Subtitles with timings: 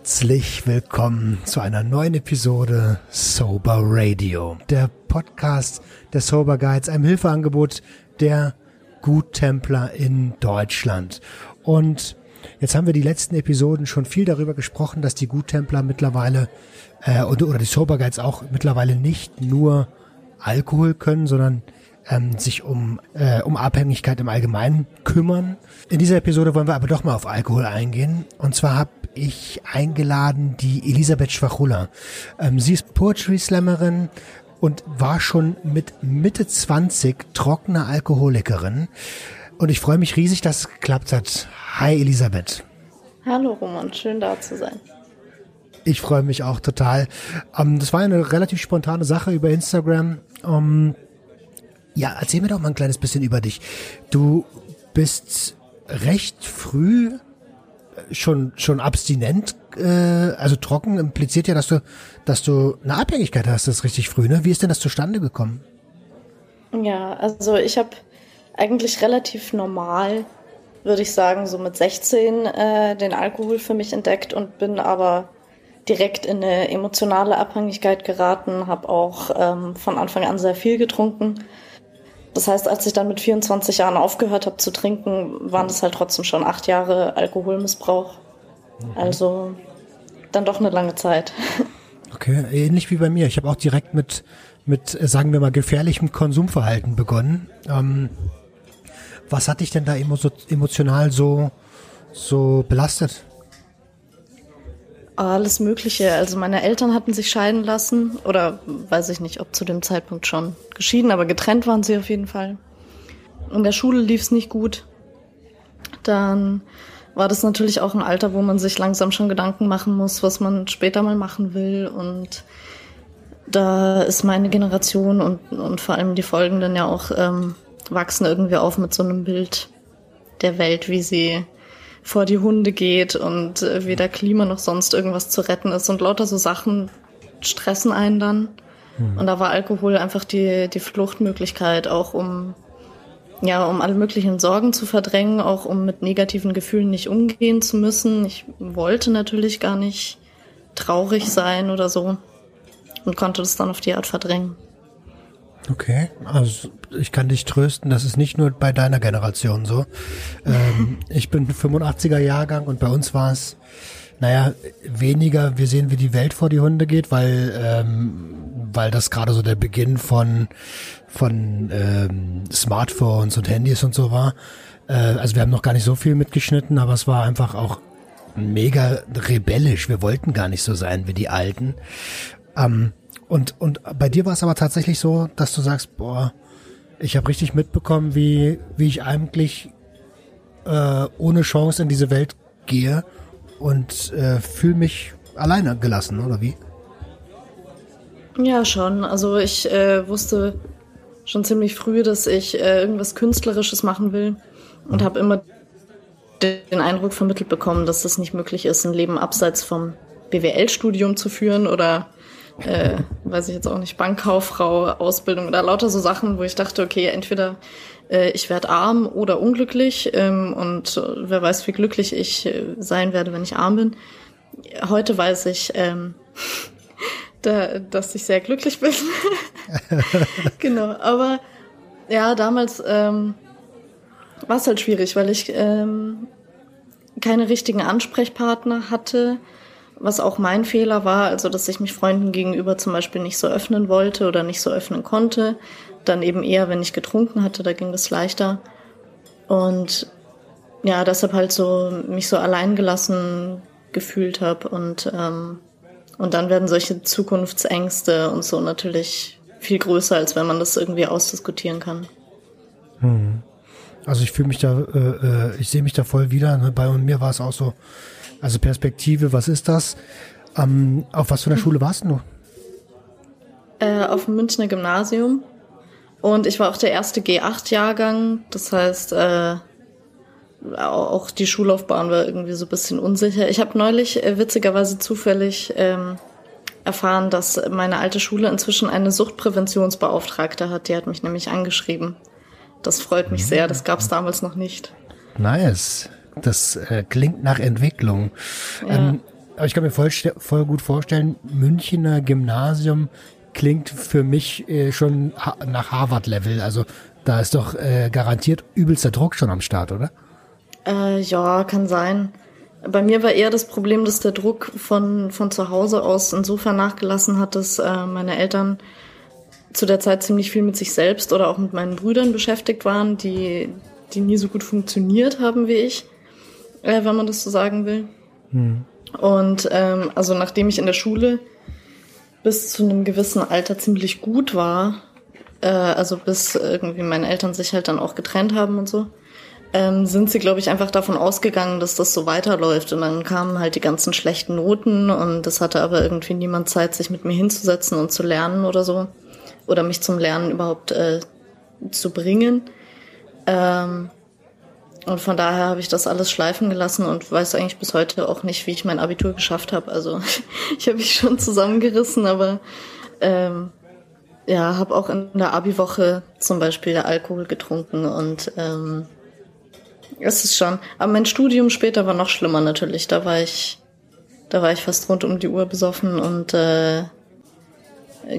[0.00, 5.82] Herzlich willkommen zu einer neuen Episode Sober Radio, der Podcast
[6.14, 7.82] der Sober Guides, einem Hilfeangebot
[8.18, 8.54] der
[9.02, 11.20] Guttempler in Deutschland.
[11.64, 12.16] Und
[12.60, 16.48] jetzt haben wir die letzten Episoden schon viel darüber gesprochen, dass die Guttempler mittlerweile
[17.02, 19.86] äh, oder, oder die Sober Guides auch mittlerweile nicht nur
[20.38, 21.62] Alkohol können, sondern
[22.08, 25.58] ähm, sich um, äh, um Abhängigkeit im Allgemeinen kümmern.
[25.90, 28.24] In dieser Episode wollen wir aber doch mal auf Alkohol eingehen.
[28.38, 31.88] Und zwar habe ich eingeladen die Elisabeth Schwachula.
[32.38, 34.08] Ähm, sie ist Poetry Slammerin
[34.60, 38.88] und war schon mit Mitte 20 trockene Alkoholikerin.
[39.58, 41.48] Und ich freue mich riesig, dass es geklappt hat.
[41.78, 42.64] Hi Elisabeth.
[43.26, 44.80] Hallo Roman, schön da zu sein.
[45.84, 47.08] Ich freue mich auch total.
[47.56, 50.18] Ähm, das war eine relativ spontane Sache über Instagram.
[50.44, 50.94] Ähm,
[51.94, 53.60] ja, erzähl mir doch mal ein kleines bisschen über dich.
[54.10, 54.44] Du
[54.94, 55.56] bist
[55.88, 57.18] recht früh
[58.10, 61.82] schon schon abstinent, äh, also trocken impliziert ja, dass du
[62.24, 64.28] dass du eine Abhängigkeit hast, das ist richtig früh.
[64.28, 64.44] Ne?
[64.44, 65.62] Wie ist denn das zustande gekommen?
[66.72, 67.90] Ja, also ich habe
[68.56, 70.24] eigentlich relativ normal,
[70.84, 75.28] würde ich sagen, so mit 16 äh, den Alkohol für mich entdeckt und bin aber
[75.88, 81.44] direkt in eine emotionale Abhängigkeit geraten, habe auch ähm, von Anfang an sehr viel getrunken
[82.34, 85.94] das heißt, als ich dann mit 24 Jahren aufgehört habe zu trinken, waren das halt
[85.94, 88.14] trotzdem schon acht Jahre Alkoholmissbrauch.
[88.80, 88.98] Mhm.
[88.98, 89.54] Also
[90.32, 91.32] dann doch eine lange Zeit.
[92.14, 93.26] Okay, ähnlich wie bei mir.
[93.26, 94.24] Ich habe auch direkt mit,
[94.66, 97.48] mit, sagen wir mal, gefährlichem Konsumverhalten begonnen.
[97.68, 98.10] Ähm,
[99.28, 101.50] was hat dich denn da emotional so,
[102.12, 103.24] so belastet?
[105.20, 106.14] Alles Mögliche.
[106.14, 110.26] Also meine Eltern hatten sich scheiden lassen oder weiß ich nicht, ob zu dem Zeitpunkt
[110.26, 112.56] schon geschieden, aber getrennt waren sie auf jeden Fall.
[113.52, 114.86] In der Schule lief es nicht gut.
[116.04, 116.62] Dann
[117.14, 120.40] war das natürlich auch ein Alter, wo man sich langsam schon Gedanken machen muss, was
[120.40, 121.86] man später mal machen will.
[121.86, 122.42] Und
[123.46, 127.56] da ist meine Generation und, und vor allem die folgenden ja auch ähm,
[127.90, 129.68] wachsen irgendwie auf mit so einem Bild
[130.40, 131.44] der Welt, wie sie
[132.02, 136.00] vor die Hunde geht und äh, weder Klima noch sonst irgendwas zu retten ist und
[136.00, 136.90] lauter so Sachen
[137.40, 138.48] stressen einen dann.
[138.96, 139.18] Hm.
[139.18, 142.54] Und da war Alkohol einfach die, die Fluchtmöglichkeit, auch um,
[143.42, 147.76] ja, um alle möglichen Sorgen zu verdrängen, auch um mit negativen Gefühlen nicht umgehen zu
[147.76, 148.24] müssen.
[148.24, 150.18] Ich wollte natürlich gar nicht
[150.74, 152.16] traurig sein oder so
[153.04, 154.56] und konnte das dann auf die Art verdrängen.
[155.70, 159.86] Okay, also ich kann dich trösten, das ist nicht nur bei deiner Generation so.
[160.44, 163.56] Ähm, ich bin 85er Jahrgang und bei uns war es,
[164.18, 164.52] naja,
[164.84, 168.34] weniger, wir sehen, wie die Welt vor die Hunde geht, weil, ähm,
[168.72, 170.48] weil das gerade so der Beginn von,
[171.06, 174.34] von ähm, Smartphones und Handys und so war.
[174.88, 177.80] Äh, also wir haben noch gar nicht so viel mitgeschnitten, aber es war einfach auch
[178.34, 179.88] mega rebellisch.
[179.88, 181.74] Wir wollten gar nicht so sein wie die Alten.
[182.56, 182.92] Ähm,
[183.30, 186.34] und, und bei dir war es aber tatsächlich so, dass du sagst, boah,
[186.98, 189.70] ich habe richtig mitbekommen, wie, wie ich eigentlich
[190.66, 192.34] äh, ohne Chance in diese Welt
[192.66, 193.04] gehe
[193.60, 196.56] und äh, fühle mich alleine gelassen, oder wie?
[198.36, 199.04] Ja, schon.
[199.04, 200.58] Also ich äh, wusste
[201.24, 204.34] schon ziemlich früh, dass ich äh, irgendwas Künstlerisches machen will
[204.88, 205.04] und mhm.
[205.04, 205.42] habe immer
[206.42, 209.92] den Eindruck vermittelt bekommen, dass das nicht möglich ist, ein Leben abseits vom
[210.30, 212.08] BWL-Studium zu führen oder
[212.66, 216.82] äh, weiß ich jetzt auch nicht, Bankkauffrau, Ausbildung oder lauter so Sachen, wo ich dachte,
[216.82, 217.56] okay, entweder
[218.10, 222.74] äh, ich werde arm oder unglücklich ähm, und äh, wer weiß, wie glücklich ich äh,
[222.78, 223.96] sein werde, wenn ich arm bin.
[224.88, 226.14] Heute weiß ich, ähm,
[227.42, 228.92] da, dass ich sehr glücklich bin.
[230.58, 231.40] genau, aber
[232.08, 233.34] ja, damals ähm,
[234.46, 236.26] war es halt schwierig, weil ich ähm,
[237.20, 239.38] keine richtigen Ansprechpartner hatte
[240.00, 243.46] was auch mein Fehler war, also dass ich mich Freunden gegenüber zum Beispiel nicht so
[243.46, 245.56] öffnen wollte oder nicht so öffnen konnte.
[246.04, 248.60] Dann eben eher, wenn ich getrunken hatte, da ging das leichter.
[249.46, 250.06] Und
[250.82, 253.60] ja, deshalb halt so mich so alleingelassen
[253.92, 255.58] gefühlt habe und ähm,
[256.20, 261.06] und dann werden solche Zukunftsängste und so natürlich viel größer, als wenn man das irgendwie
[261.06, 262.06] ausdiskutieren kann.
[263.00, 263.42] Hm.
[264.04, 266.58] Also ich fühle mich da, äh, äh ich sehe mich da voll wieder.
[266.58, 266.72] Ne?
[266.72, 267.72] Bei mir war es auch so,
[268.40, 269.96] also Perspektive, was ist das?
[270.56, 271.62] Ähm, auf was für einer hm.
[271.62, 272.20] Schule warst du?
[273.78, 275.42] Äh, auf dem Münchner Gymnasium.
[276.20, 278.44] Und ich war auch der erste G8-Jahrgang.
[278.50, 279.56] Das heißt, äh,
[280.76, 283.48] auch die Schullaufbahn war irgendwie so ein bisschen unsicher.
[283.48, 286.18] Ich habe neulich äh, witzigerweise zufällig ähm,
[286.84, 290.88] erfahren, dass meine alte Schule inzwischen eine Suchtpräventionsbeauftragte hat.
[290.88, 292.16] Die hat mich nämlich angeschrieben.
[292.82, 293.68] Das freut mich sehr.
[293.68, 294.92] Das gab es damals noch nicht.
[295.38, 296.08] Nice.
[296.42, 298.30] Das äh, klingt nach Entwicklung.
[298.86, 298.96] Ja.
[298.96, 299.20] Ähm,
[299.56, 303.08] Aber ich kann mir voll, voll gut vorstellen, Münchner Gymnasium
[303.52, 306.60] klingt für mich äh, schon ha nach Harvard-Level.
[306.60, 306.84] Also
[307.24, 310.10] da ist doch äh, garantiert übelster Druck schon am Start, oder?
[310.86, 312.32] Äh, ja, kann sein.
[312.88, 316.76] Bei mir war eher das Problem, dass der Druck von, von zu Hause aus insofern
[316.76, 318.78] nachgelassen hat, dass äh, meine Eltern
[319.72, 323.16] zu der Zeit ziemlich viel mit sich selbst oder auch mit meinen Brüdern beschäftigt waren,
[323.16, 323.68] die,
[324.14, 326.06] die nie so gut funktioniert haben wie ich,
[326.82, 328.08] äh, wenn man das so sagen will.
[328.50, 328.84] Hm.
[329.18, 331.40] Und ähm, also nachdem ich in der Schule
[332.42, 335.02] bis zu einem gewissen Alter ziemlich gut war,
[335.60, 339.06] äh, also bis irgendwie meine Eltern sich halt dann auch getrennt haben und so,
[339.72, 342.92] ähm, sind sie, glaube ich, einfach davon ausgegangen, dass das so weiterläuft.
[342.92, 346.94] Und dann kamen halt die ganzen schlechten Noten und es hatte aber irgendwie niemand Zeit,
[346.94, 349.06] sich mit mir hinzusetzen und zu lernen oder so.
[349.66, 351.20] Oder mich zum Lernen überhaupt äh,
[351.92, 352.62] zu bringen.
[353.46, 354.10] Ähm,
[355.06, 358.42] und von daher habe ich das alles schleifen gelassen und weiß eigentlich bis heute auch
[358.42, 359.90] nicht, wie ich mein Abitur geschafft habe.
[359.90, 360.20] Also
[360.78, 362.60] ich habe mich schon zusammengerissen, aber
[363.20, 363.70] ähm,
[364.46, 369.06] ja, habe auch in der Abi-Woche zum Beispiel Alkohol getrunken und ähm,
[370.18, 370.78] es ist schon.
[370.98, 373.08] Aber mein Studium später war noch schlimmer natürlich.
[373.08, 373.78] Da war ich,
[374.48, 377.04] da war ich fast rund um die Uhr besoffen und äh,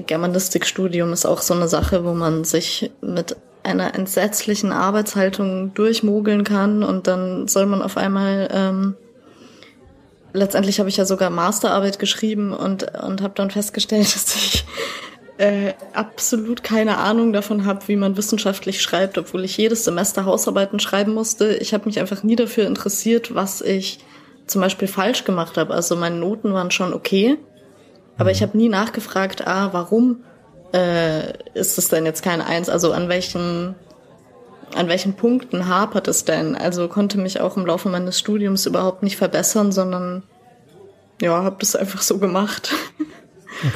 [0.06, 6.82] Germanistikstudium ist auch so eine Sache, wo man sich mit einer entsetzlichen Arbeitshaltung durchmogeln kann
[6.82, 8.96] und dann soll man auf einmal ähm,
[10.32, 14.64] letztendlich habe ich ja sogar Masterarbeit geschrieben und und habe dann festgestellt, dass ich
[15.38, 20.78] äh, absolut keine Ahnung davon habe, wie man wissenschaftlich schreibt, obwohl ich jedes Semester Hausarbeiten
[20.78, 21.54] schreiben musste.
[21.56, 23.98] Ich habe mich einfach nie dafür interessiert, was ich
[24.46, 25.74] zum Beispiel falsch gemacht habe.
[25.74, 27.38] Also meine Noten waren schon okay,
[28.18, 28.46] aber ich mhm.
[28.46, 30.24] habe nie nachgefragt, ah, warum
[30.72, 32.68] äh, ist es denn jetzt keine Eins?
[32.68, 33.74] Also an welchen
[34.74, 36.56] an welchen Punkten hapert es denn?
[36.56, 40.22] Also konnte mich auch im Laufe meines Studiums überhaupt nicht verbessern, sondern
[41.20, 42.72] ja, habe das einfach so gemacht.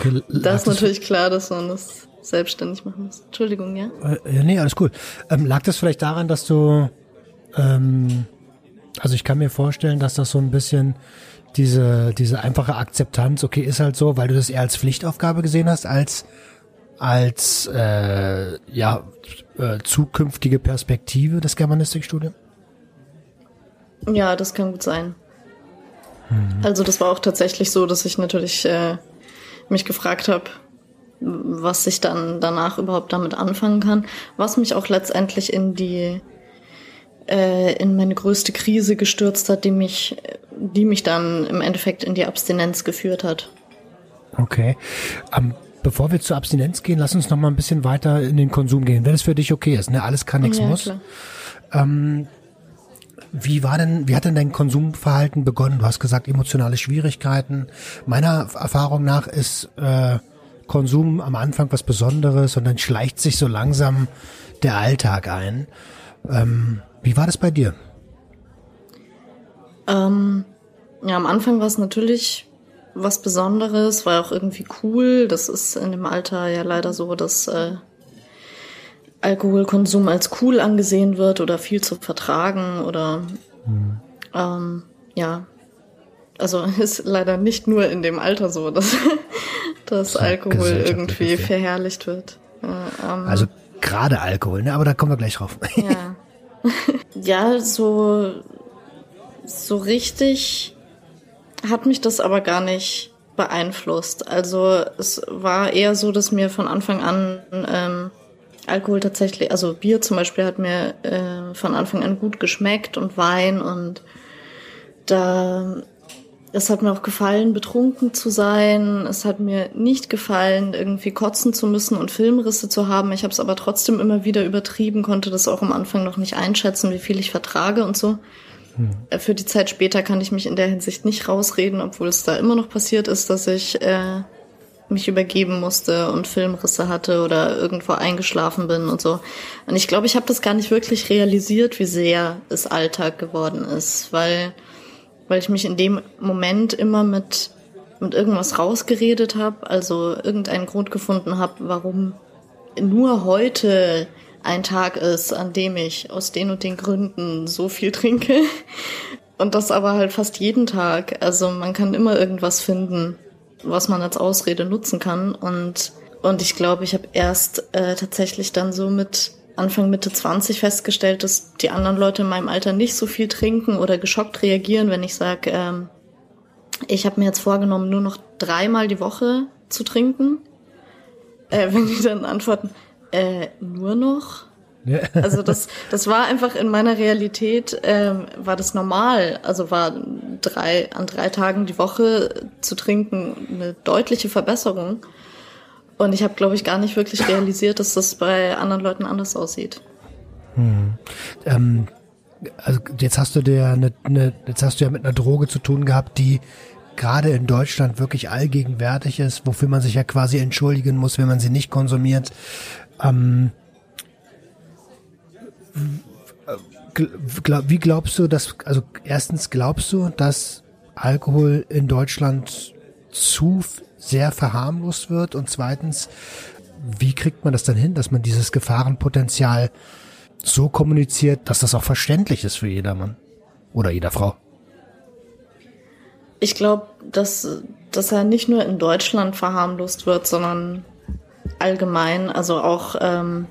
[0.00, 3.20] Okay, da ist natürlich klar, dass man das selbstständig machen muss.
[3.20, 3.90] Entschuldigung, ja?
[4.02, 4.90] Äh, ja, nee, alles cool.
[5.30, 6.88] Ähm, lag das vielleicht daran, dass du,
[7.56, 8.24] ähm,
[8.98, 10.96] also ich kann mir vorstellen, dass das so ein bisschen
[11.56, 15.68] diese, diese einfache Akzeptanz, okay, ist halt so, weil du das eher als Pflichtaufgabe gesehen
[15.68, 16.24] hast, als,
[16.98, 19.04] als, äh, ja,
[19.58, 22.34] äh, zukünftige Perspektive des Germanistikstudiums?
[24.12, 25.14] Ja, das kann gut sein.
[26.30, 26.60] Mhm.
[26.62, 28.98] Also das war auch tatsächlich so, dass ich natürlich äh,
[29.68, 30.44] mich gefragt habe,
[31.20, 34.06] was ich dann danach überhaupt damit anfangen kann,
[34.36, 36.20] was mich auch letztendlich in die
[37.28, 40.16] äh, in meine größte Krise gestürzt hat, die mich,
[40.52, 43.50] die mich dann im Endeffekt in die Abstinenz geführt hat.
[44.36, 44.76] Okay.
[45.36, 45.54] Um,
[45.86, 48.84] bevor wir zur Abstinenz gehen, lass uns noch mal ein bisschen weiter in den Konsum
[48.84, 49.88] gehen, wenn es für dich okay ist.
[49.88, 50.02] Ne?
[50.02, 50.92] Alles kann, nichts ja, muss.
[51.72, 52.26] Ähm,
[53.30, 55.78] wie war denn, wie hat denn dein Konsumverhalten begonnen?
[55.78, 57.68] Du hast gesagt, emotionale Schwierigkeiten.
[58.04, 60.18] Meiner Erfahrung nach ist äh,
[60.66, 64.08] Konsum am Anfang was Besonderes und dann schleicht sich so langsam
[64.64, 65.68] der Alltag ein.
[66.28, 67.74] Ähm, wie war das bei dir?
[69.86, 70.44] Ähm,
[71.04, 72.48] ja, am Anfang war es natürlich
[72.96, 75.28] was Besonderes, war auch irgendwie cool.
[75.28, 77.72] Das ist in dem Alter ja leider so, dass äh,
[79.20, 83.22] Alkoholkonsum als cool angesehen wird oder viel zu vertragen oder
[83.66, 84.00] mhm.
[84.34, 84.82] ähm,
[85.14, 85.46] ja.
[86.38, 88.96] Also ist leider nicht nur in dem Alter so, dass,
[89.86, 92.38] dass Alkohol irgendwie verherrlicht wird.
[92.62, 93.46] Äh, ähm, also
[93.80, 94.72] gerade Alkohol, ne?
[94.72, 95.58] Aber da kommen wir gleich drauf.
[95.76, 96.16] Ja.
[97.14, 98.32] ja, so,
[99.44, 100.75] so richtig
[101.68, 104.28] hat mich das aber gar nicht beeinflusst.
[104.28, 108.10] Also es war eher so, dass mir von Anfang an ähm,
[108.66, 113.16] Alkohol tatsächlich, also Bier zum Beispiel hat mir äh, von Anfang an gut geschmeckt und
[113.16, 114.02] Wein und
[115.06, 115.82] da
[116.52, 119.06] es hat mir auch gefallen, betrunken zu sein.
[119.06, 123.12] Es hat mir nicht gefallen, irgendwie kotzen zu müssen und Filmrisse zu haben.
[123.12, 126.34] Ich habe es aber trotzdem immer wieder übertrieben, konnte das auch am Anfang noch nicht
[126.34, 128.18] einschätzen, wie viel ich vertrage und so.
[128.76, 128.90] Hm.
[129.18, 132.36] Für die Zeit später kann ich mich in der Hinsicht nicht rausreden, obwohl es da
[132.36, 134.22] immer noch passiert ist, dass ich äh,
[134.88, 139.20] mich übergeben musste und Filmrisse hatte oder irgendwo eingeschlafen bin und so.
[139.66, 143.64] Und ich glaube, ich habe das gar nicht wirklich realisiert, wie sehr es Alltag geworden
[143.64, 144.52] ist, weil
[145.28, 147.50] weil ich mich in dem Moment immer mit
[147.98, 152.12] mit irgendwas rausgeredet habe, also irgendeinen Grund gefunden habe, warum
[152.80, 154.06] nur heute
[154.46, 158.40] ein Tag ist, an dem ich aus den und den Gründen so viel trinke.
[159.38, 161.22] Und das aber halt fast jeden Tag.
[161.22, 163.18] Also man kann immer irgendwas finden,
[163.62, 165.34] was man als Ausrede nutzen kann.
[165.34, 170.60] Und, und ich glaube, ich habe erst äh, tatsächlich dann so mit Anfang Mitte 20
[170.60, 174.90] festgestellt, dass die anderen Leute in meinem Alter nicht so viel trinken oder geschockt reagieren,
[174.90, 175.88] wenn ich sage, ähm,
[176.88, 180.38] ich habe mir jetzt vorgenommen, nur noch dreimal die Woche zu trinken.
[181.50, 182.70] Äh, wenn die dann antworten,
[183.16, 184.44] äh, nur noch?
[184.84, 185.00] Ja.
[185.14, 189.40] Also das, das war einfach in meiner Realität, ähm, war das normal.
[189.42, 189.92] Also war
[190.40, 195.04] drei, an drei Tagen die Woche zu trinken eine deutliche Verbesserung.
[195.98, 199.34] Und ich habe, glaube ich, gar nicht wirklich realisiert, dass das bei anderen Leuten anders
[199.34, 199.80] aussieht.
[200.54, 200.94] Hm.
[201.46, 201.88] Ähm,
[202.58, 205.58] also jetzt hast du dir eine, eine, jetzt hast du ja mit einer Droge zu
[205.58, 206.40] tun gehabt, die
[206.96, 211.40] gerade in Deutschland wirklich allgegenwärtig ist, wofür man sich ja quasi entschuldigen muss, wenn man
[211.40, 212.32] sie nicht konsumiert.
[213.02, 213.50] Ähm,
[217.66, 220.62] wie glaubst du, dass, also erstens glaubst du, dass
[220.94, 222.74] Alkohol in Deutschland
[223.10, 223.62] zu
[223.98, 226.08] sehr verharmlost wird und zweitens,
[226.98, 229.70] wie kriegt man das dann hin, dass man dieses Gefahrenpotenzial
[230.42, 233.16] so kommuniziert, dass das auch verständlich ist für jedermann
[233.72, 234.36] oder jeder Frau?
[236.38, 240.84] Ich glaube, dass, dass er nicht nur in Deutschland verharmlost wird, sondern
[241.58, 243.46] allgemein, also auch ähm,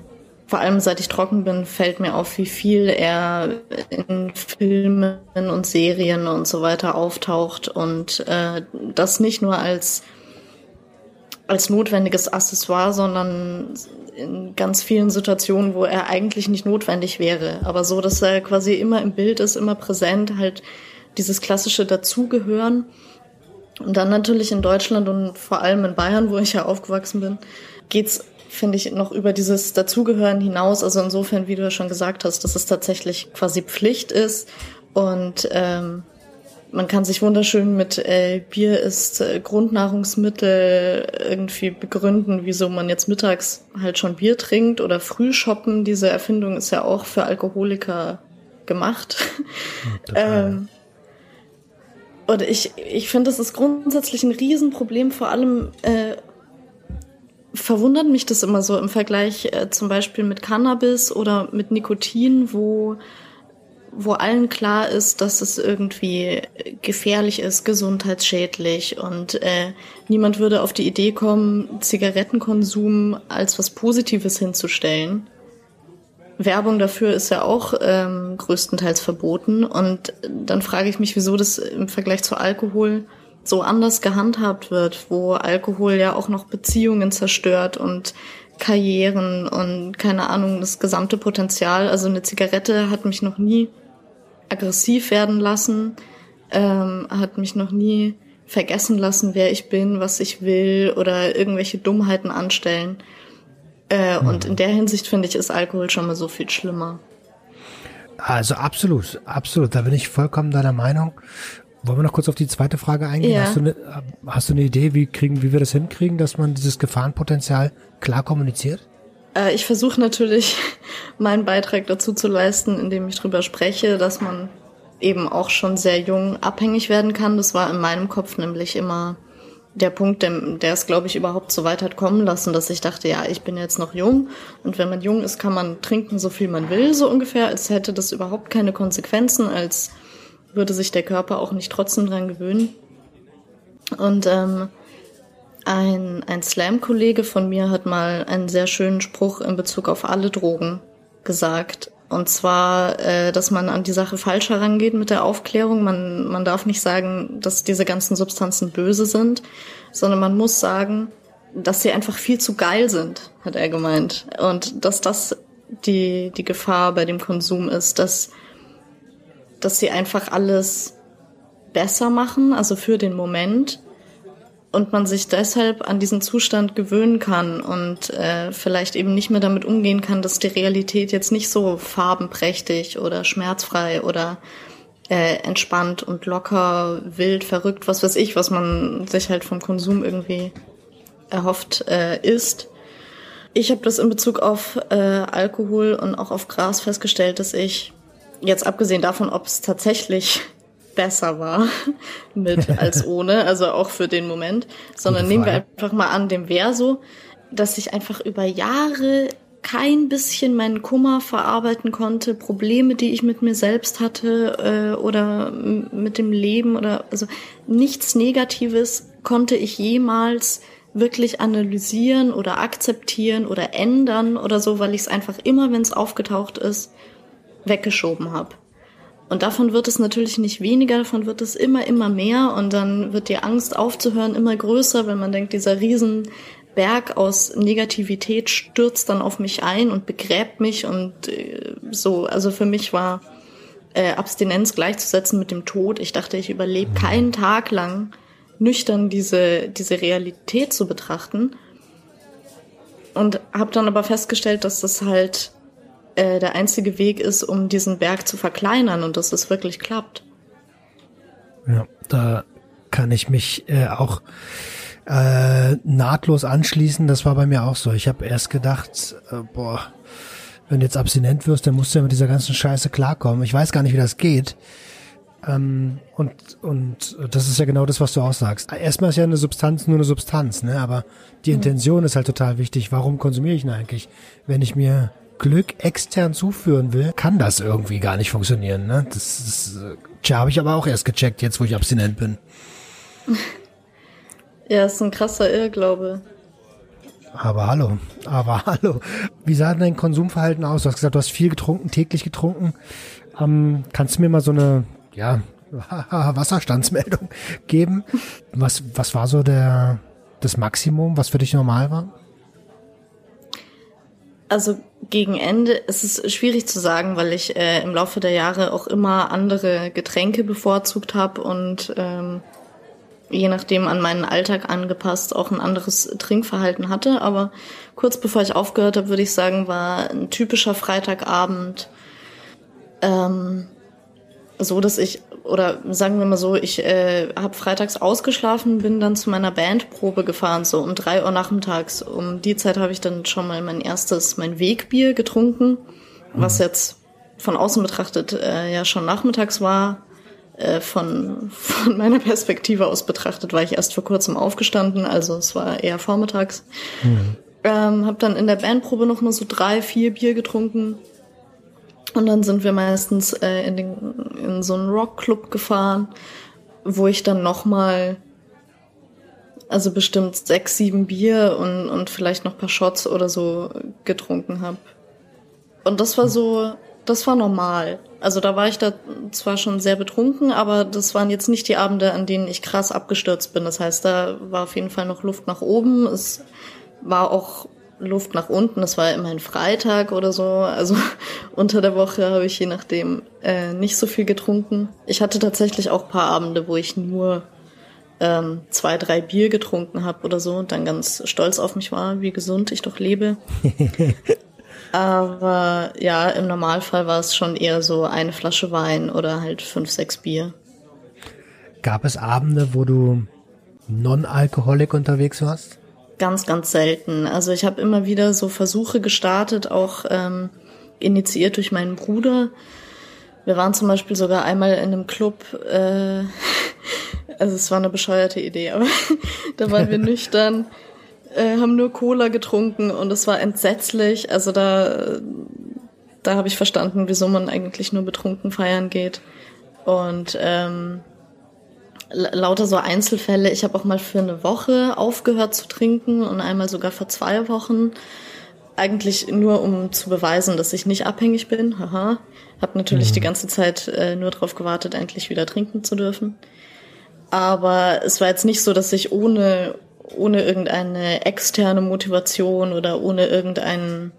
[0.46, 3.48] vor allem seit ich trocken bin, fällt mir auf, wie viel er
[3.90, 8.62] in Filmen und Serien und so weiter auftaucht und äh,
[8.94, 10.02] das nicht nur als
[11.48, 13.74] als notwendiges Accessoire, sondern
[14.16, 18.74] in ganz vielen Situationen, wo er eigentlich nicht notwendig wäre, aber so, dass er quasi
[18.74, 20.62] immer im Bild ist, immer präsent, halt
[21.18, 22.86] dieses klassische Dazugehören.
[23.78, 27.38] Und dann natürlich in Deutschland und vor allem in Bayern, wo ich ja aufgewachsen bin,
[27.88, 30.82] geht's finde ich, noch über dieses Dazugehören hinaus.
[30.82, 34.48] Also insofern, wie du ja schon gesagt hast, dass es tatsächlich quasi Pflicht ist
[34.94, 36.04] und ähm,
[36.72, 43.08] man kann sich wunderschön mit äh, Bier ist äh, Grundnahrungsmittel irgendwie begründen, wieso man jetzt
[43.08, 45.84] mittags halt schon Bier trinkt oder früh shoppen.
[45.84, 48.18] Diese Erfindung ist ja auch für Alkoholiker
[48.66, 49.16] gemacht.
[50.14, 50.68] ähm,
[52.26, 56.16] und ich, ich finde, das ist grundsätzlich ein Riesenproblem, vor allem äh,
[57.56, 62.52] verwundert mich das immer so im Vergleich äh, zum Beispiel mit Cannabis oder mit Nikotin,
[62.52, 62.96] wo
[63.98, 66.42] wo allen klar ist, dass es irgendwie
[66.82, 69.72] gefährlich ist, gesundheitsschädlich und äh,
[70.08, 75.28] niemand würde auf die Idee kommen, Zigarettenkonsum als was Positives hinzustellen.
[76.36, 81.56] Werbung dafür ist ja auch ähm, größtenteils verboten und dann frage ich mich, wieso das
[81.56, 83.06] im Vergleich zu Alkohol
[83.48, 88.14] so anders gehandhabt wird, wo Alkohol ja auch noch Beziehungen zerstört und
[88.58, 91.88] Karrieren und keine Ahnung, das gesamte Potenzial.
[91.88, 93.68] Also eine Zigarette hat mich noch nie
[94.48, 95.96] aggressiv werden lassen,
[96.50, 98.14] ähm, hat mich noch nie
[98.46, 102.98] vergessen lassen, wer ich bin, was ich will oder irgendwelche Dummheiten anstellen.
[103.90, 104.28] Äh, mhm.
[104.28, 106.98] Und in der Hinsicht finde ich, ist Alkohol schon mal so viel schlimmer.
[108.18, 109.74] Also absolut, absolut.
[109.74, 111.12] Da bin ich vollkommen deiner Meinung.
[111.82, 113.32] Wollen wir noch kurz auf die zweite Frage eingehen?
[113.32, 113.42] Ja.
[113.42, 113.76] Hast, du eine,
[114.26, 118.22] hast du eine Idee, wie kriegen, wie wir das hinkriegen, dass man dieses Gefahrenpotenzial klar
[118.22, 118.80] kommuniziert?
[119.36, 120.56] Äh, ich versuche natürlich,
[121.18, 124.48] meinen Beitrag dazu zu leisten, indem ich drüber spreche, dass man
[125.00, 127.36] eben auch schon sehr jung abhängig werden kann.
[127.36, 129.16] Das war in meinem Kopf nämlich immer
[129.74, 132.80] der Punkt, der, der es, glaube ich, überhaupt so weit hat kommen lassen, dass ich
[132.80, 134.28] dachte, ja, ich bin jetzt noch jung
[134.64, 137.68] und wenn man jung ist, kann man trinken, so viel man will, so ungefähr, als
[137.68, 139.90] hätte das überhaupt keine Konsequenzen, als
[140.56, 142.74] würde sich der Körper auch nicht trotzdem dran gewöhnen.
[143.98, 144.68] Und ähm,
[145.64, 150.30] ein, ein Slam-Kollege von mir hat mal einen sehr schönen Spruch in Bezug auf alle
[150.30, 150.80] Drogen
[151.24, 151.90] gesagt.
[152.08, 155.82] Und zwar, äh, dass man an die Sache falsch herangeht mit der Aufklärung.
[155.82, 159.42] Man, man darf nicht sagen, dass diese ganzen Substanzen böse sind,
[159.90, 161.08] sondern man muss sagen,
[161.54, 164.26] dass sie einfach viel zu geil sind, hat er gemeint.
[164.38, 165.36] Und dass das
[165.84, 168.30] die, die Gefahr bei dem Konsum ist, dass
[169.60, 170.94] dass sie einfach alles
[171.72, 173.80] besser machen, also für den Moment,
[174.72, 179.40] und man sich deshalb an diesen Zustand gewöhnen kann und äh, vielleicht eben nicht mehr
[179.40, 184.36] damit umgehen kann, dass die Realität jetzt nicht so farbenprächtig oder schmerzfrei oder
[185.08, 190.04] äh, entspannt und locker, wild, verrückt, was weiß ich, was man sich halt vom Konsum
[190.04, 190.52] irgendwie
[191.30, 192.68] erhofft äh, ist.
[193.54, 197.92] Ich habe das in Bezug auf äh, Alkohol und auch auf Gras festgestellt, dass ich
[198.40, 200.40] jetzt abgesehen davon, ob es tatsächlich
[200.94, 201.68] besser war
[202.34, 204.66] mit als ohne, also auch für den Moment,
[204.96, 207.00] sondern nehmen wir einfach mal an, dem wäre so,
[207.52, 209.28] dass ich einfach über Jahre
[209.62, 215.50] kein bisschen meinen Kummer verarbeiten konnte, Probleme, die ich mit mir selbst hatte äh, oder
[215.50, 217.26] mit dem Leben oder also
[217.66, 220.60] nichts Negatives konnte ich jemals
[220.94, 225.92] wirklich analysieren oder akzeptieren oder ändern oder so, weil ich es einfach immer, wenn es
[225.92, 226.92] aufgetaucht ist,
[227.66, 228.50] weggeschoben habe.
[229.28, 233.12] Und davon wird es natürlich nicht weniger, davon wird es immer, immer mehr und dann
[233.12, 239.20] wird die Angst aufzuhören immer größer, wenn man denkt, dieser Riesenberg aus Negativität stürzt dann
[239.20, 242.26] auf mich ein und begräbt mich und äh, so.
[242.26, 243.20] Also für mich war
[243.94, 245.98] äh, Abstinenz gleichzusetzen mit dem Tod.
[245.98, 248.12] Ich dachte, ich überlebe keinen Tag lang
[248.58, 251.56] nüchtern diese, diese Realität zu betrachten.
[253.14, 255.52] Und habe dann aber festgestellt, dass das halt
[256.16, 260.24] äh, der einzige Weg ist, um diesen Berg zu verkleinern und dass es wirklich klappt.
[261.66, 262.44] Ja, da
[262.90, 264.22] kann ich mich äh, auch
[265.06, 267.06] äh, nahtlos anschließen.
[267.06, 267.92] Das war bei mir auch so.
[267.92, 269.80] Ich habe erst gedacht, äh, boah,
[270.68, 273.42] wenn du jetzt abstinent wirst, dann musst du ja mit dieser ganzen Scheiße klarkommen.
[273.44, 274.56] Ich weiß gar nicht, wie das geht.
[275.46, 276.32] Ähm, und,
[276.62, 278.72] und das ist ja genau das, was du auch sagst.
[278.72, 280.80] Erstmal ist ja eine Substanz nur eine Substanz, ne?
[280.80, 281.04] Aber
[281.44, 281.52] die.
[281.52, 282.90] Intention ist halt total wichtig.
[282.90, 284.08] Warum konsumiere ich denn eigentlich?
[284.46, 288.86] Wenn ich mir Glück extern zuführen will, kann das irgendwie gar nicht funktionieren.
[288.86, 289.06] Ne?
[289.08, 289.78] Das ist,
[290.22, 292.38] tja, habe ich aber auch erst gecheckt, jetzt wo ich abstinent bin.
[294.68, 296.22] Ja, ist ein krasser Irrglaube.
[297.32, 299.00] Aber hallo, aber hallo.
[299.44, 300.82] Wie sah denn dein Konsumverhalten aus?
[300.82, 302.74] Du hast gesagt, du hast viel getrunken, täglich getrunken.
[303.38, 305.40] Ähm, kannst du mir mal so eine, ja,
[305.70, 307.28] Wasserstandsmeldung
[307.66, 308.04] geben?
[308.52, 310.00] Was, was war so der,
[310.40, 312.08] das Maximum, was für dich normal war?
[314.48, 314.78] Also
[315.08, 318.86] gegen Ende ist es schwierig zu sagen, weil ich äh, im Laufe der Jahre auch
[318.86, 322.42] immer andere Getränke bevorzugt habe und ähm,
[323.30, 327.22] je nachdem an meinen Alltag angepasst auch ein anderes Trinkverhalten hatte.
[327.22, 327.52] Aber
[327.94, 331.88] kurz bevor ich aufgehört habe, würde ich sagen, war ein typischer Freitagabend
[333.02, 333.66] ähm,
[334.58, 339.16] so, dass ich oder sagen wir mal so, ich äh, habe freitags ausgeschlafen, bin dann
[339.16, 342.02] zu meiner Bandprobe gefahren, so um drei Uhr nachmittags.
[342.02, 345.78] Um die Zeit habe ich dann schon mal mein erstes, mein Wegbier getrunken, mhm.
[346.34, 346.98] was jetzt
[347.38, 350.02] von außen betrachtet äh, ja schon nachmittags war.
[350.56, 355.54] Äh, von, von meiner Perspektive aus betrachtet war ich erst vor kurzem aufgestanden, also es
[355.54, 356.64] war eher vormittags.
[357.02, 357.36] Mhm.
[357.62, 360.96] Ähm, habe dann in der Bandprobe noch mal so drei, vier Bier getrunken
[362.16, 366.08] und dann sind wir meistens äh, in, den, in so einen Rockclub gefahren,
[366.84, 368.16] wo ich dann nochmal,
[369.68, 373.70] also bestimmt sechs, sieben Bier und, und vielleicht noch ein paar Shots oder so
[374.04, 374.78] getrunken habe.
[375.84, 376.72] Und das war so,
[377.04, 377.98] das war normal.
[378.20, 378.92] Also da war ich da
[379.30, 382.92] zwar schon sehr betrunken, aber das waren jetzt nicht die Abende, an denen ich krass
[382.92, 383.64] abgestürzt bin.
[383.64, 386.06] Das heißt, da war auf jeden Fall noch Luft nach oben.
[386.06, 386.42] Es
[387.02, 388.80] war auch Luft nach unten.
[388.80, 390.44] Das war immer ein Freitag oder so.
[390.44, 390.96] Also
[391.54, 394.88] unter der Woche habe ich je nachdem äh, nicht so viel getrunken.
[395.06, 397.42] Ich hatte tatsächlich auch paar Abende, wo ich nur
[398.20, 402.20] ähm, zwei, drei Bier getrunken habe oder so und dann ganz stolz auf mich war,
[402.20, 403.36] wie gesund ich doch lebe.
[404.92, 409.90] Aber ja, im Normalfall war es schon eher so eine Flasche Wein oder halt fünf,
[409.90, 410.54] sechs Bier.
[411.82, 413.26] Gab es Abende, wo du
[413.88, 415.78] non-alkoholik unterwegs warst?
[416.18, 417.26] Ganz, ganz selten.
[417.26, 420.50] Also ich habe immer wieder so Versuche gestartet, auch ähm,
[420.98, 422.48] initiiert durch meinen Bruder.
[423.44, 426.24] Wir waren zum Beispiel sogar einmal in einem Club, äh,
[427.38, 428.86] also es war eine bescheuerte Idee, aber
[429.56, 430.66] da waren wir nüchtern,
[431.34, 434.30] äh, haben nur Cola getrunken und es war entsetzlich.
[434.32, 435.18] Also da,
[436.22, 439.20] da habe ich verstanden, wieso man eigentlich nur betrunken feiern geht.
[439.84, 441.02] Und ähm,
[442.16, 443.50] lauter so Einzelfälle.
[443.50, 447.48] Ich habe auch mal für eine Woche aufgehört zu trinken und einmal sogar für zwei
[447.48, 447.92] Wochen.
[448.74, 451.78] Eigentlich nur, um zu beweisen, dass ich nicht abhängig bin.
[451.78, 452.18] Haha.
[452.60, 453.14] Hab natürlich mhm.
[453.14, 456.36] die ganze Zeit äh, nur darauf gewartet, endlich wieder trinken zu dürfen.
[457.30, 459.74] Aber es war jetzt nicht so, dass ich ohne,
[460.14, 464.12] ohne irgendeine externe Motivation oder ohne irgendeinen,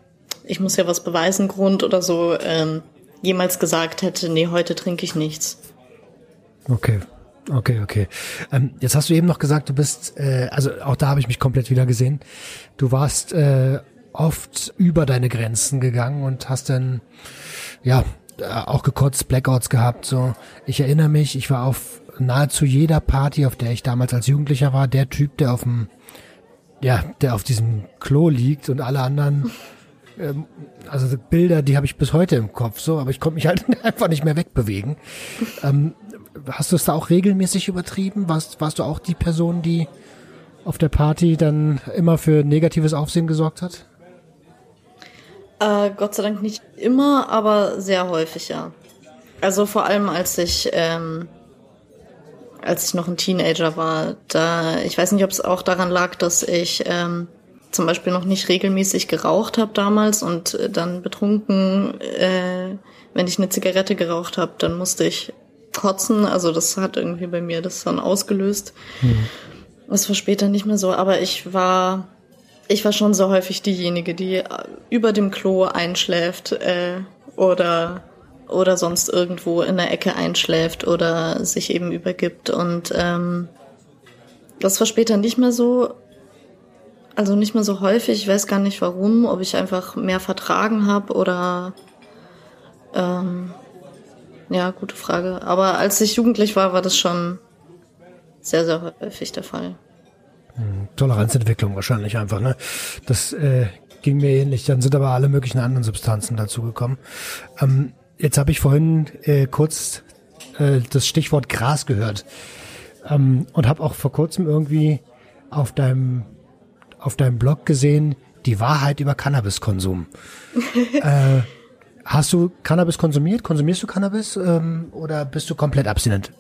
[0.44, 2.84] ich muss ja was beweisen, Grund oder so, ähm,
[3.22, 5.60] jemals gesagt hätte, nee, heute trinke ich nichts.
[6.70, 7.00] Okay,
[7.50, 8.08] Okay, okay.
[8.52, 11.28] Ähm, jetzt hast du eben noch gesagt, du bist, äh, also auch da habe ich
[11.28, 12.20] mich komplett wieder gesehen.
[12.76, 13.80] Du warst äh,
[14.12, 17.02] oft über deine Grenzen gegangen und hast dann,
[17.84, 18.04] ja,
[18.40, 20.06] äh, auch gekotzt, Blackouts gehabt.
[20.06, 20.34] So,
[20.66, 24.74] ich erinnere mich, ich war auf nahezu jeder Party, auf der ich damals als Jugendlicher
[24.74, 25.88] war, der Typ, der auf dem,
[26.82, 29.52] ja, der auf diesem Klo liegt und alle anderen
[30.20, 30.46] ähm,
[30.90, 33.66] also Bilder, die habe ich bis heute im Kopf so, aber ich konnte mich halt
[33.84, 34.98] einfach nicht mehr wegbewegen.
[35.64, 35.94] Ähm,
[36.50, 38.30] hast du es da auch regelmäßig übertrieben?
[38.30, 39.88] Warst, warst du auch die Person, die
[40.66, 43.86] auf der Party dann immer für negatives Aufsehen gesorgt hat?
[45.60, 48.72] Äh, Gott sei Dank nicht immer, aber sehr häufig, ja.
[49.42, 51.28] Also vor allem, als ich, ähm,
[52.62, 56.16] als ich noch ein Teenager war, da, ich weiß nicht, ob es auch daran lag,
[56.16, 57.28] dass ich ähm,
[57.78, 62.76] zum Beispiel noch nicht regelmäßig geraucht habe damals und äh, dann betrunken äh,
[63.18, 65.34] wenn ich eine Zigarette geraucht habe, dann musste ich
[65.76, 66.24] kotzen.
[66.24, 68.74] Also das hat irgendwie bei mir das dann ausgelöst.
[69.02, 69.26] Mhm.
[69.90, 72.08] Das war später nicht mehr so, aber ich war,
[72.68, 74.44] ich war schon so häufig diejenige, die
[74.92, 77.00] über dem Klo einschläft äh,
[77.36, 78.04] oder
[78.48, 82.50] oder sonst irgendwo in der Ecke einschläft oder sich eben übergibt.
[82.50, 83.50] Und ähm,
[84.60, 85.96] das war später nicht mehr so,
[87.18, 88.22] also nicht mehr so häufig.
[88.22, 91.74] Ich weiß gar nicht warum, ob ich einfach mehr vertragen habe oder
[92.94, 93.52] ähm,
[94.50, 95.42] ja, gute Frage.
[95.42, 97.40] Aber als ich jugendlich war, war das schon
[98.40, 99.76] sehr, sehr häufig der Fall.
[100.54, 102.56] Hm, Toleranzentwicklung wahrscheinlich einfach, ne?
[103.08, 103.66] Das äh,
[104.04, 104.66] ging mir ähnlich.
[104.66, 107.00] Dann sind aber alle möglichen anderen Substanzen dazugekommen.
[107.60, 110.04] Ähm, jetzt habe ich vorhin äh, kurz
[110.60, 112.26] äh, das Stichwort Gras gehört
[113.10, 115.00] ähm, und habe auch vor kurzem irgendwie
[115.50, 116.24] auf deinem
[117.08, 118.16] auf deinem Blog gesehen
[118.46, 120.06] die Wahrheit über Cannabiskonsum.
[120.94, 121.42] äh,
[122.08, 123.44] Hast du Cannabis konsumiert?
[123.44, 126.32] Konsumierst du Cannabis ähm, oder bist du komplett abstinent?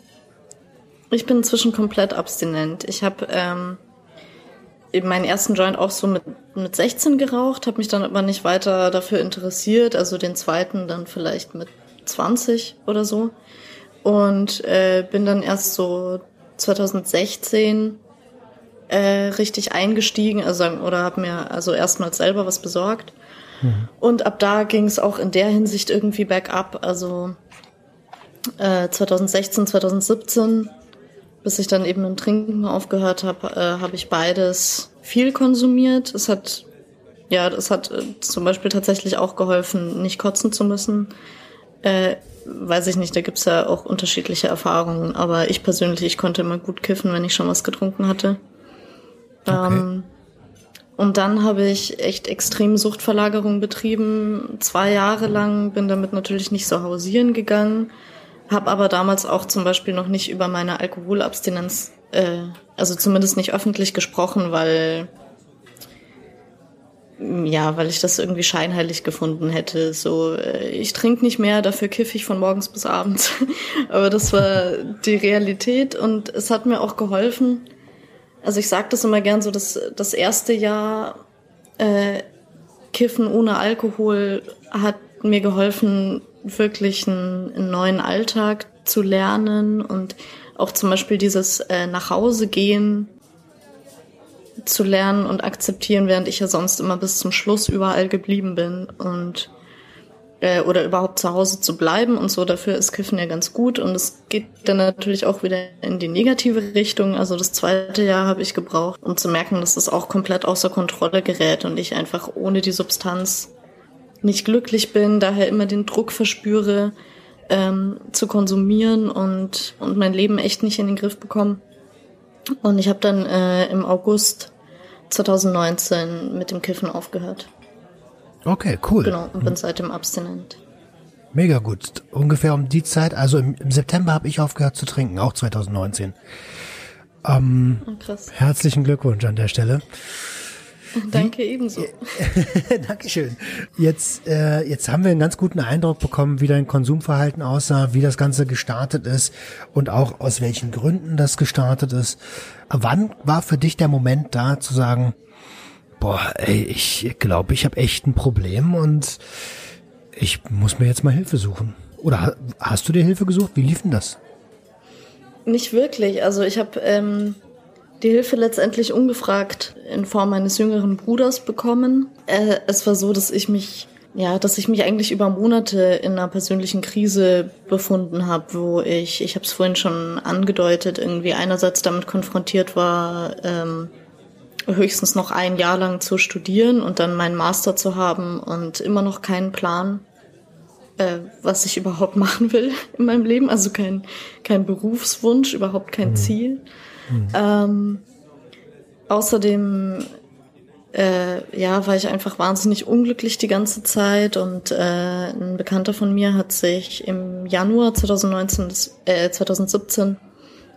[1.11, 2.85] Ich bin inzwischen komplett abstinent.
[2.85, 3.77] Ich habe ähm,
[5.03, 6.23] meinen ersten Joint auch so mit,
[6.55, 9.93] mit 16 geraucht, habe mich dann aber nicht weiter dafür interessiert.
[9.93, 11.67] Also den zweiten dann vielleicht mit
[12.05, 13.31] 20 oder so.
[14.03, 16.21] Und äh, bin dann erst so
[16.55, 17.99] 2016
[18.89, 23.13] äh, richtig eingestiegen, also oder habe mir also erstmals selber was besorgt
[23.99, 26.85] und ab da ging es auch in der Hinsicht irgendwie bergab.
[26.85, 27.35] Also
[28.57, 30.69] äh, 2016, 2017,
[31.43, 36.13] bis ich dann eben im Trinken aufgehört habe, äh, habe ich beides viel konsumiert.
[36.13, 36.65] Es hat
[37.29, 41.07] ja, das hat äh, zum Beispiel tatsächlich auch geholfen, nicht kotzen zu müssen.
[41.81, 45.15] Äh, weiß ich nicht, da gibt's ja auch unterschiedliche Erfahrungen.
[45.15, 48.37] Aber ich persönlich, ich konnte immer gut kiffen, wenn ich schon was getrunken hatte.
[49.47, 49.75] Okay.
[49.75, 50.03] Ähm,
[50.97, 56.67] und dann habe ich echt extrem Suchtverlagerung betrieben, zwei Jahre lang, bin damit natürlich nicht
[56.67, 57.91] so hausieren gegangen,
[58.49, 62.39] habe aber damals auch zum Beispiel noch nicht über meine Alkoholabstinenz, äh,
[62.75, 65.07] also zumindest nicht öffentlich gesprochen, weil
[67.19, 69.93] ja, weil ich das irgendwie scheinheilig gefunden hätte.
[69.93, 73.31] So, äh, ich trinke nicht mehr, dafür kiffe ich von morgens bis abends.
[73.89, 74.73] aber das war
[75.05, 77.61] die Realität und es hat mir auch geholfen,
[78.47, 81.25] also ich sage das immer gern so, dass das erste Jahr
[81.79, 82.23] äh,
[82.93, 90.15] Kiffen ohne Alkohol hat mir geholfen, wirklich einen, einen neuen Alltag zu lernen und
[90.55, 93.09] auch zum Beispiel dieses äh, nach Hause gehen
[94.63, 98.87] zu lernen und akzeptieren, während ich ja sonst immer bis zum Schluss überall geblieben bin
[98.97, 99.49] und
[100.39, 102.45] äh, oder überhaupt zu Hause zu bleiben und so.
[102.45, 106.07] Dafür ist Kiffen ja ganz gut und es geht dann natürlich auch wieder in die
[106.07, 107.15] negative Richtung.
[107.15, 110.69] Also das zweite Jahr habe ich gebraucht, um zu merken, dass das auch komplett außer
[110.69, 113.53] Kontrolle gerät und ich einfach ohne die Substanz
[114.21, 116.91] nicht glücklich bin, daher immer den Druck verspüre,
[117.49, 121.61] ähm, zu konsumieren und, und mein Leben echt nicht in den Griff bekommen.
[122.61, 124.51] Und ich habe dann äh, im August
[125.09, 127.47] 2019 mit dem Kiffen aufgehört.
[128.45, 129.03] Okay, cool.
[129.03, 130.57] Genau, und bin seitdem abstinent.
[131.33, 132.03] Mega gut.
[132.11, 136.13] Ungefähr um die Zeit, also im, im September habe ich aufgehört zu trinken, auch 2019.
[137.25, 138.31] Ähm, oh, krass.
[138.33, 139.81] Herzlichen Glückwunsch an der Stelle.
[141.11, 141.85] Danke ebenso.
[142.87, 143.35] Dankeschön.
[143.77, 148.01] Jetzt, äh, jetzt haben wir einen ganz guten Eindruck bekommen, wie dein Konsumverhalten aussah, wie
[148.01, 149.33] das Ganze gestartet ist
[149.73, 152.19] und auch aus welchen Gründen das gestartet ist.
[152.69, 155.13] Wann war für dich der Moment da zu sagen,
[155.99, 159.17] boah, ey, ich glaube, ich habe echt ein Problem und
[160.15, 161.75] ich muss mir jetzt mal Hilfe suchen.
[161.97, 163.51] Oder hast du dir Hilfe gesucht?
[163.55, 164.17] Wie lief denn das?
[165.45, 166.23] Nicht wirklich.
[166.23, 167.35] Also ich habe ähm,
[168.03, 172.07] die Hilfe letztendlich ungefragt in Form meines jüngeren Bruders bekommen.
[172.25, 176.13] Äh, es war so, dass ich mich ja, dass ich mich eigentlich über Monate in
[176.13, 181.83] einer persönlichen Krise befunden habe, wo ich, ich habe es vorhin schon angedeutet, irgendwie einerseits
[181.83, 183.89] damit konfrontiert war, ähm,
[184.67, 189.01] höchstens noch ein Jahr lang zu studieren und dann meinen Master zu haben und immer
[189.01, 190.01] noch keinen Plan,
[190.97, 193.49] äh, was ich überhaupt machen will in meinem Leben.
[193.49, 194.03] Also kein,
[194.43, 196.15] kein Berufswunsch, überhaupt kein mhm.
[196.15, 196.61] Ziel.
[197.09, 197.27] Mhm.
[197.33, 197.99] Ähm,
[199.07, 200.05] außerdem
[200.93, 204.75] äh, ja, war ich einfach wahnsinnig unglücklich die ganze Zeit und äh,
[205.29, 210.17] ein Bekannter von mir hat sich im Januar 2019, das, äh, 2017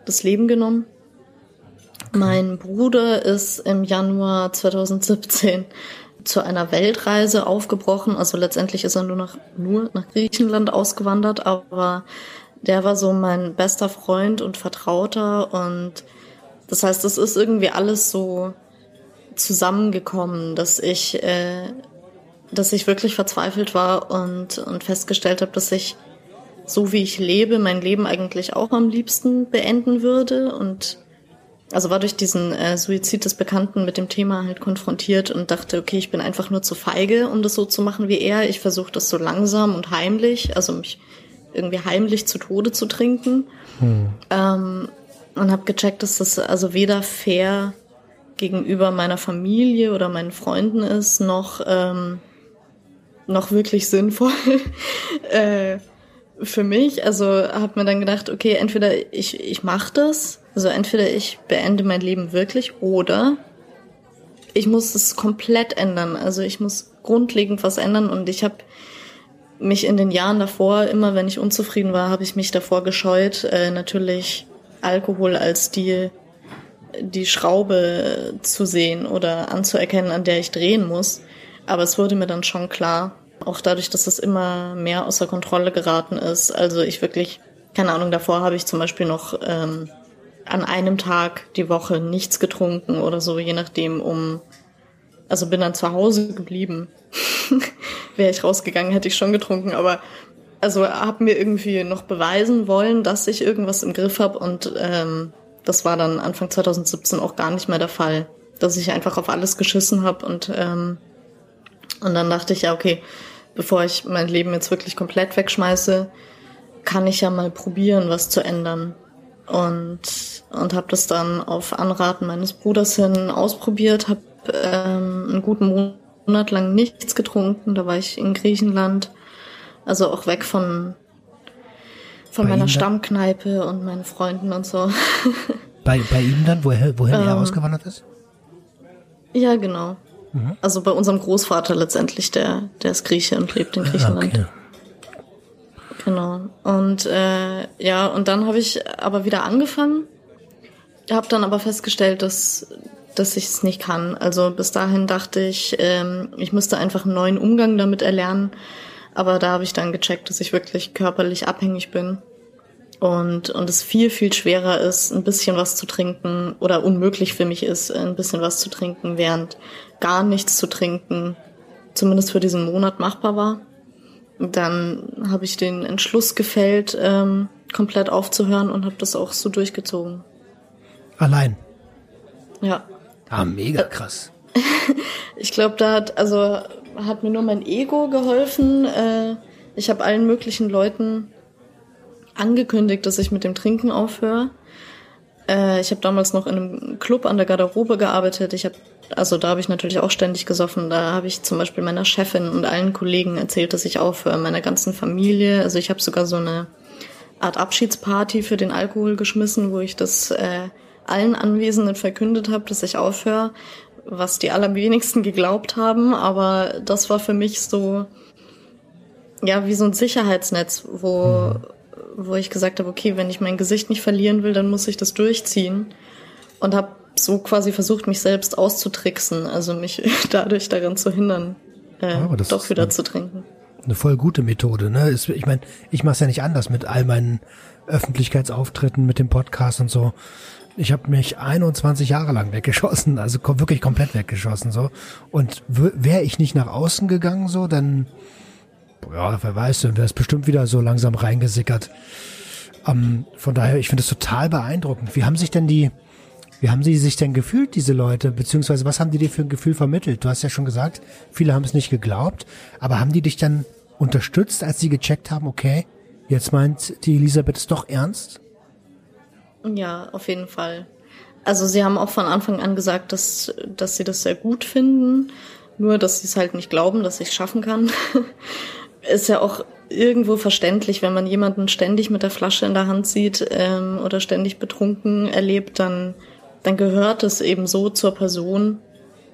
[0.04, 0.86] das Leben genommen.
[2.12, 5.64] Mein Bruder ist im Januar 2017
[6.24, 8.16] zu einer Weltreise aufgebrochen.
[8.16, 12.04] Also letztendlich ist er nur nach, nur nach Griechenland ausgewandert, aber
[12.62, 16.04] der war so mein bester Freund und Vertrauter und
[16.68, 18.52] das heißt, es ist irgendwie alles so
[19.34, 21.72] zusammengekommen, dass ich äh,
[22.52, 25.96] dass ich wirklich verzweifelt war und, und festgestellt habe, dass ich
[26.66, 30.98] so wie ich lebe, mein Leben eigentlich auch am liebsten beenden würde und
[31.72, 35.78] also war durch diesen äh, Suizid des Bekannten mit dem Thema halt konfrontiert und dachte,
[35.78, 38.48] okay, ich bin einfach nur zu feige, um das so zu machen wie er.
[38.48, 40.98] Ich versuche das so langsam und heimlich, also mich
[41.52, 43.46] irgendwie heimlich zu Tode zu trinken.
[43.78, 44.08] Hm.
[44.30, 44.88] Ähm,
[45.36, 47.72] und habe gecheckt, dass das also weder fair
[48.36, 52.18] gegenüber meiner Familie oder meinen Freunden ist, noch, ähm,
[53.26, 54.32] noch wirklich sinnvoll.
[55.30, 55.78] äh,
[56.42, 61.08] für mich, also habe mir dann gedacht, okay, entweder ich, ich mache das, also entweder
[61.08, 63.36] ich beende mein Leben wirklich oder
[64.54, 66.16] ich muss es komplett ändern.
[66.16, 68.56] Also ich muss grundlegend was ändern und ich habe
[69.58, 73.44] mich in den Jahren davor, immer wenn ich unzufrieden war, habe ich mich davor gescheut,
[73.44, 74.46] äh, natürlich
[74.80, 76.10] Alkohol als die,
[77.00, 81.20] die Schraube zu sehen oder anzuerkennen, an der ich drehen muss.
[81.66, 83.14] Aber es wurde mir dann schon klar,
[83.46, 86.50] auch dadurch, dass es immer mehr außer Kontrolle geraten ist.
[86.50, 87.40] Also ich wirklich,
[87.74, 89.90] keine Ahnung, davor habe ich zum Beispiel noch ähm,
[90.44, 94.40] an einem Tag die Woche nichts getrunken oder so, je nachdem, um,
[95.28, 96.88] also bin dann zu Hause geblieben.
[98.16, 100.00] Wäre ich rausgegangen, hätte ich schon getrunken, aber
[100.60, 105.32] also habe mir irgendwie noch beweisen wollen, dass ich irgendwas im Griff habe und ähm,
[105.64, 109.28] das war dann Anfang 2017 auch gar nicht mehr der Fall, dass ich einfach auf
[109.28, 110.98] alles geschissen habe und ähm,
[112.00, 113.02] und dann dachte ich ja okay,
[113.54, 116.10] bevor ich mein Leben jetzt wirklich komplett wegschmeiße,
[116.84, 118.94] kann ich ja mal probieren, was zu ändern.
[119.46, 120.00] Und,
[120.50, 124.20] und habe das dann auf Anraten meines Bruders hin ausprobiert, habe
[124.52, 127.74] ähm, einen guten Monat lang nichts getrunken.
[127.74, 129.10] Da war ich in Griechenland,
[129.84, 130.94] also auch weg von,
[132.30, 134.90] von meiner Stammkneipe und meinen Freunden und so.
[135.82, 138.04] Bei, bei ihm dann, woher, wohin ähm, er ausgewandert ist?
[139.32, 139.96] Ja, genau.
[140.32, 140.56] Mhm.
[140.60, 144.34] Also bei unserem Großvater letztendlich, der, der ist Grieche und lebt in Griechenland.
[144.34, 144.44] Okay.
[146.04, 146.40] Genau.
[146.62, 150.04] Und äh, ja, und dann habe ich aber wieder angefangen,
[151.10, 152.68] habe dann aber festgestellt, dass
[153.14, 154.16] dass ich es nicht kann.
[154.16, 158.52] Also bis dahin dachte ich, ähm, ich müsste einfach einen neuen Umgang damit erlernen.
[159.14, 162.18] Aber da habe ich dann gecheckt, dass ich wirklich körperlich abhängig bin
[163.00, 167.44] und, und es viel, viel schwerer ist, ein bisschen was zu trinken oder unmöglich für
[167.44, 169.56] mich ist, ein bisschen was zu trinken, während
[170.00, 171.36] gar nichts zu trinken
[171.94, 173.60] zumindest für diesen Monat machbar war.
[174.38, 180.24] Dann habe ich den Entschluss gefällt, ähm, komplett aufzuhören und habe das auch so durchgezogen.
[181.18, 181.56] Allein?
[182.62, 182.84] Ja.
[183.28, 184.32] Ah, mega krass.
[185.36, 186.58] ich glaube, da hat, also
[186.96, 188.86] hat mir nur mein Ego geholfen.
[188.86, 189.36] Äh,
[189.76, 191.30] ich habe allen möglichen Leuten
[192.34, 194.50] angekündigt, dass ich mit dem Trinken aufhöre.
[195.50, 198.52] Äh, ich habe damals noch in einem Club an der Garderobe gearbeitet.
[198.52, 198.76] Ich habe
[199.16, 200.88] also da habe ich natürlich auch ständig gesoffen.
[200.88, 204.60] Da habe ich zum Beispiel meiner Chefin und allen Kollegen erzählt, dass ich aufhöre, meiner
[204.60, 205.62] ganzen Familie.
[205.62, 206.68] Also ich habe sogar so eine
[207.40, 210.68] Art Abschiedsparty für den Alkohol geschmissen, wo ich das äh,
[211.06, 213.50] allen Anwesenden verkündet habe, dass ich aufhöre,
[214.04, 216.14] was die allerwenigsten geglaubt haben.
[216.14, 218.06] Aber das war für mich so,
[219.42, 221.79] ja, wie so ein Sicherheitsnetz, wo, mhm
[222.16, 224.96] wo ich gesagt habe, okay, wenn ich mein Gesicht nicht verlieren will, dann muss ich
[224.96, 225.86] das durchziehen.
[226.60, 231.56] Und habe so quasi versucht, mich selbst auszutricksen, also mich dadurch daran zu hindern,
[232.00, 233.44] äh, ja, doch wieder eine, zu trinken.
[233.84, 235.10] Eine voll gute Methode, ne?
[235.10, 237.40] Ich meine, ich mache es ja nicht anders mit all meinen
[237.86, 240.12] Öffentlichkeitsauftritten, mit dem Podcast und so.
[240.76, 244.90] Ich habe mich 21 Jahre lang weggeschossen, also wirklich komplett weggeschossen so.
[245.30, 248.06] Und wäre ich nicht nach außen gegangen so, dann
[249.12, 251.90] ja, wer weiß, dann wäre es bestimmt wieder so langsam reingesickert.
[252.86, 255.14] Ähm, von daher, ich finde es total beeindruckend.
[255.16, 255.90] Wie haben sich denn die,
[256.60, 258.30] wie haben sie sich denn gefühlt, diese Leute?
[258.30, 260.24] Beziehungsweise was haben die dir für ein Gefühl vermittelt?
[260.24, 262.46] Du hast ja schon gesagt, viele haben es nicht geglaubt,
[262.78, 263.64] aber haben die dich dann
[263.98, 265.86] unterstützt, als sie gecheckt haben, okay,
[266.28, 268.40] jetzt meint die Elisabeth es doch ernst?
[269.64, 270.86] Ja, auf jeden Fall.
[271.44, 275.32] Also sie haben auch von Anfang an gesagt, dass, dass sie das sehr gut finden,
[275.78, 277.90] nur dass sie es halt nicht glauben, dass ich es schaffen kann.
[279.08, 283.06] ist ja auch irgendwo verständlich, wenn man jemanden ständig mit der Flasche in der Hand
[283.06, 286.14] sieht ähm, oder ständig betrunken erlebt, dann,
[286.62, 288.78] dann gehört es eben so zur Person,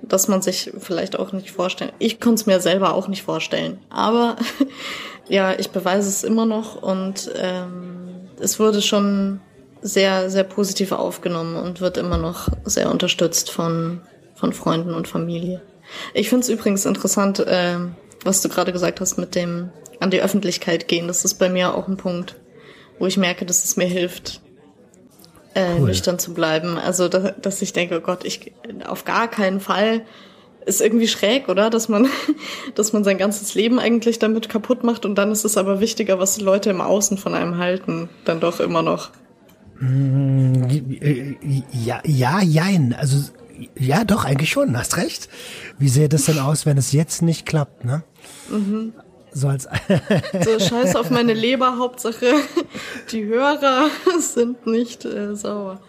[0.02, 1.92] dass man sich vielleicht auch nicht vorstellen.
[1.98, 3.78] Ich konnte es mir selber auch nicht vorstellen.
[3.90, 4.36] Aber
[5.28, 9.40] ja, ich beweise es immer noch und ähm, es wurde schon
[9.82, 14.00] sehr, sehr positiv aufgenommen und wird immer noch sehr unterstützt von,
[14.34, 15.62] von Freunden und Familie.
[16.14, 17.78] Ich finde es übrigens interessant, äh,
[18.26, 21.74] was du gerade gesagt hast mit dem an die Öffentlichkeit gehen, das ist bei mir
[21.74, 22.36] auch ein Punkt,
[22.98, 24.40] wo ich merke, dass es mir hilft,
[25.54, 25.86] äh, cool.
[25.86, 26.76] nüchtern zu bleiben.
[26.78, 28.52] Also, dass, dass ich denke, oh Gott, ich
[28.86, 30.02] auf gar keinen Fall
[30.66, 31.70] ist irgendwie schräg, oder?
[31.70, 32.08] Dass man,
[32.74, 36.18] dass man sein ganzes Leben eigentlich damit kaputt macht und dann ist es aber wichtiger,
[36.18, 39.10] was Leute im Außen von einem halten, dann doch immer noch.
[39.78, 40.64] Mm,
[41.72, 42.94] ja, ja, jein.
[42.98, 43.30] Also,
[43.78, 45.28] ja, doch, eigentlich schon, hast recht.
[45.78, 48.02] Wie sähe das denn aus, wenn es jetzt nicht klappt, ne?
[48.50, 48.92] Mhm.
[49.32, 49.64] So als.
[50.44, 52.26] so, scheiß auf meine Leber, Hauptsache,
[53.12, 53.88] die Hörer
[54.20, 55.80] sind nicht äh, sauer.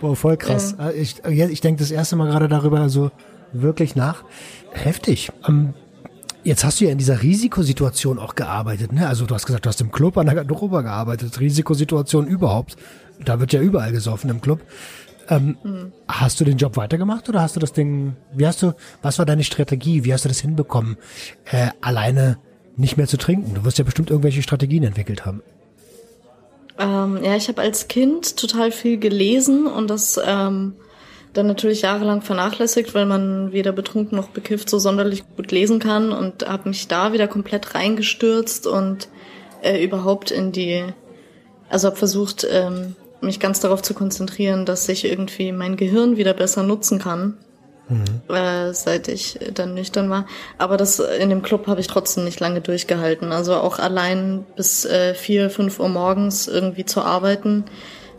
[0.00, 0.76] Boah, voll krass.
[0.78, 0.92] Äh.
[1.00, 3.10] Ich, ich denke das erste Mal gerade darüber so
[3.52, 4.24] wirklich nach.
[4.72, 5.30] Heftig.
[5.46, 5.74] Ähm,
[6.42, 9.06] jetzt hast du ja in dieser Risikosituation auch gearbeitet, ne?
[9.06, 11.38] Also du hast gesagt, du hast im Club an der Garderobe gearbeitet.
[11.40, 12.76] Risikosituation überhaupt.
[13.24, 14.60] Da wird ja überall gesoffen im Club.
[15.28, 15.92] Ähm, mhm.
[16.08, 19.26] Hast du den Job weitergemacht oder hast du das Ding, wie hast du, was war
[19.26, 20.04] deine Strategie?
[20.04, 20.96] Wie hast du das hinbekommen,
[21.50, 22.38] äh, alleine
[22.76, 23.54] nicht mehr zu trinken?
[23.54, 25.42] Du wirst ja bestimmt irgendwelche Strategien entwickelt haben.
[26.78, 30.74] Ähm, ja, ich habe als Kind total viel gelesen und das ähm,
[31.32, 36.12] dann natürlich jahrelang vernachlässigt, weil man weder betrunken noch bekifft so sonderlich gut lesen kann
[36.12, 39.08] und habe mich da wieder komplett reingestürzt und
[39.62, 40.84] äh, überhaupt in die,
[41.68, 46.34] also habe versucht, ähm, mich ganz darauf zu konzentrieren, dass ich irgendwie mein Gehirn wieder
[46.34, 47.38] besser nutzen kann,
[47.88, 48.34] mhm.
[48.34, 50.26] äh, seit ich dann nüchtern war.
[50.58, 53.32] Aber das in dem Club habe ich trotzdem nicht lange durchgehalten.
[53.32, 57.64] Also auch allein bis äh, vier, fünf Uhr morgens irgendwie zu arbeiten,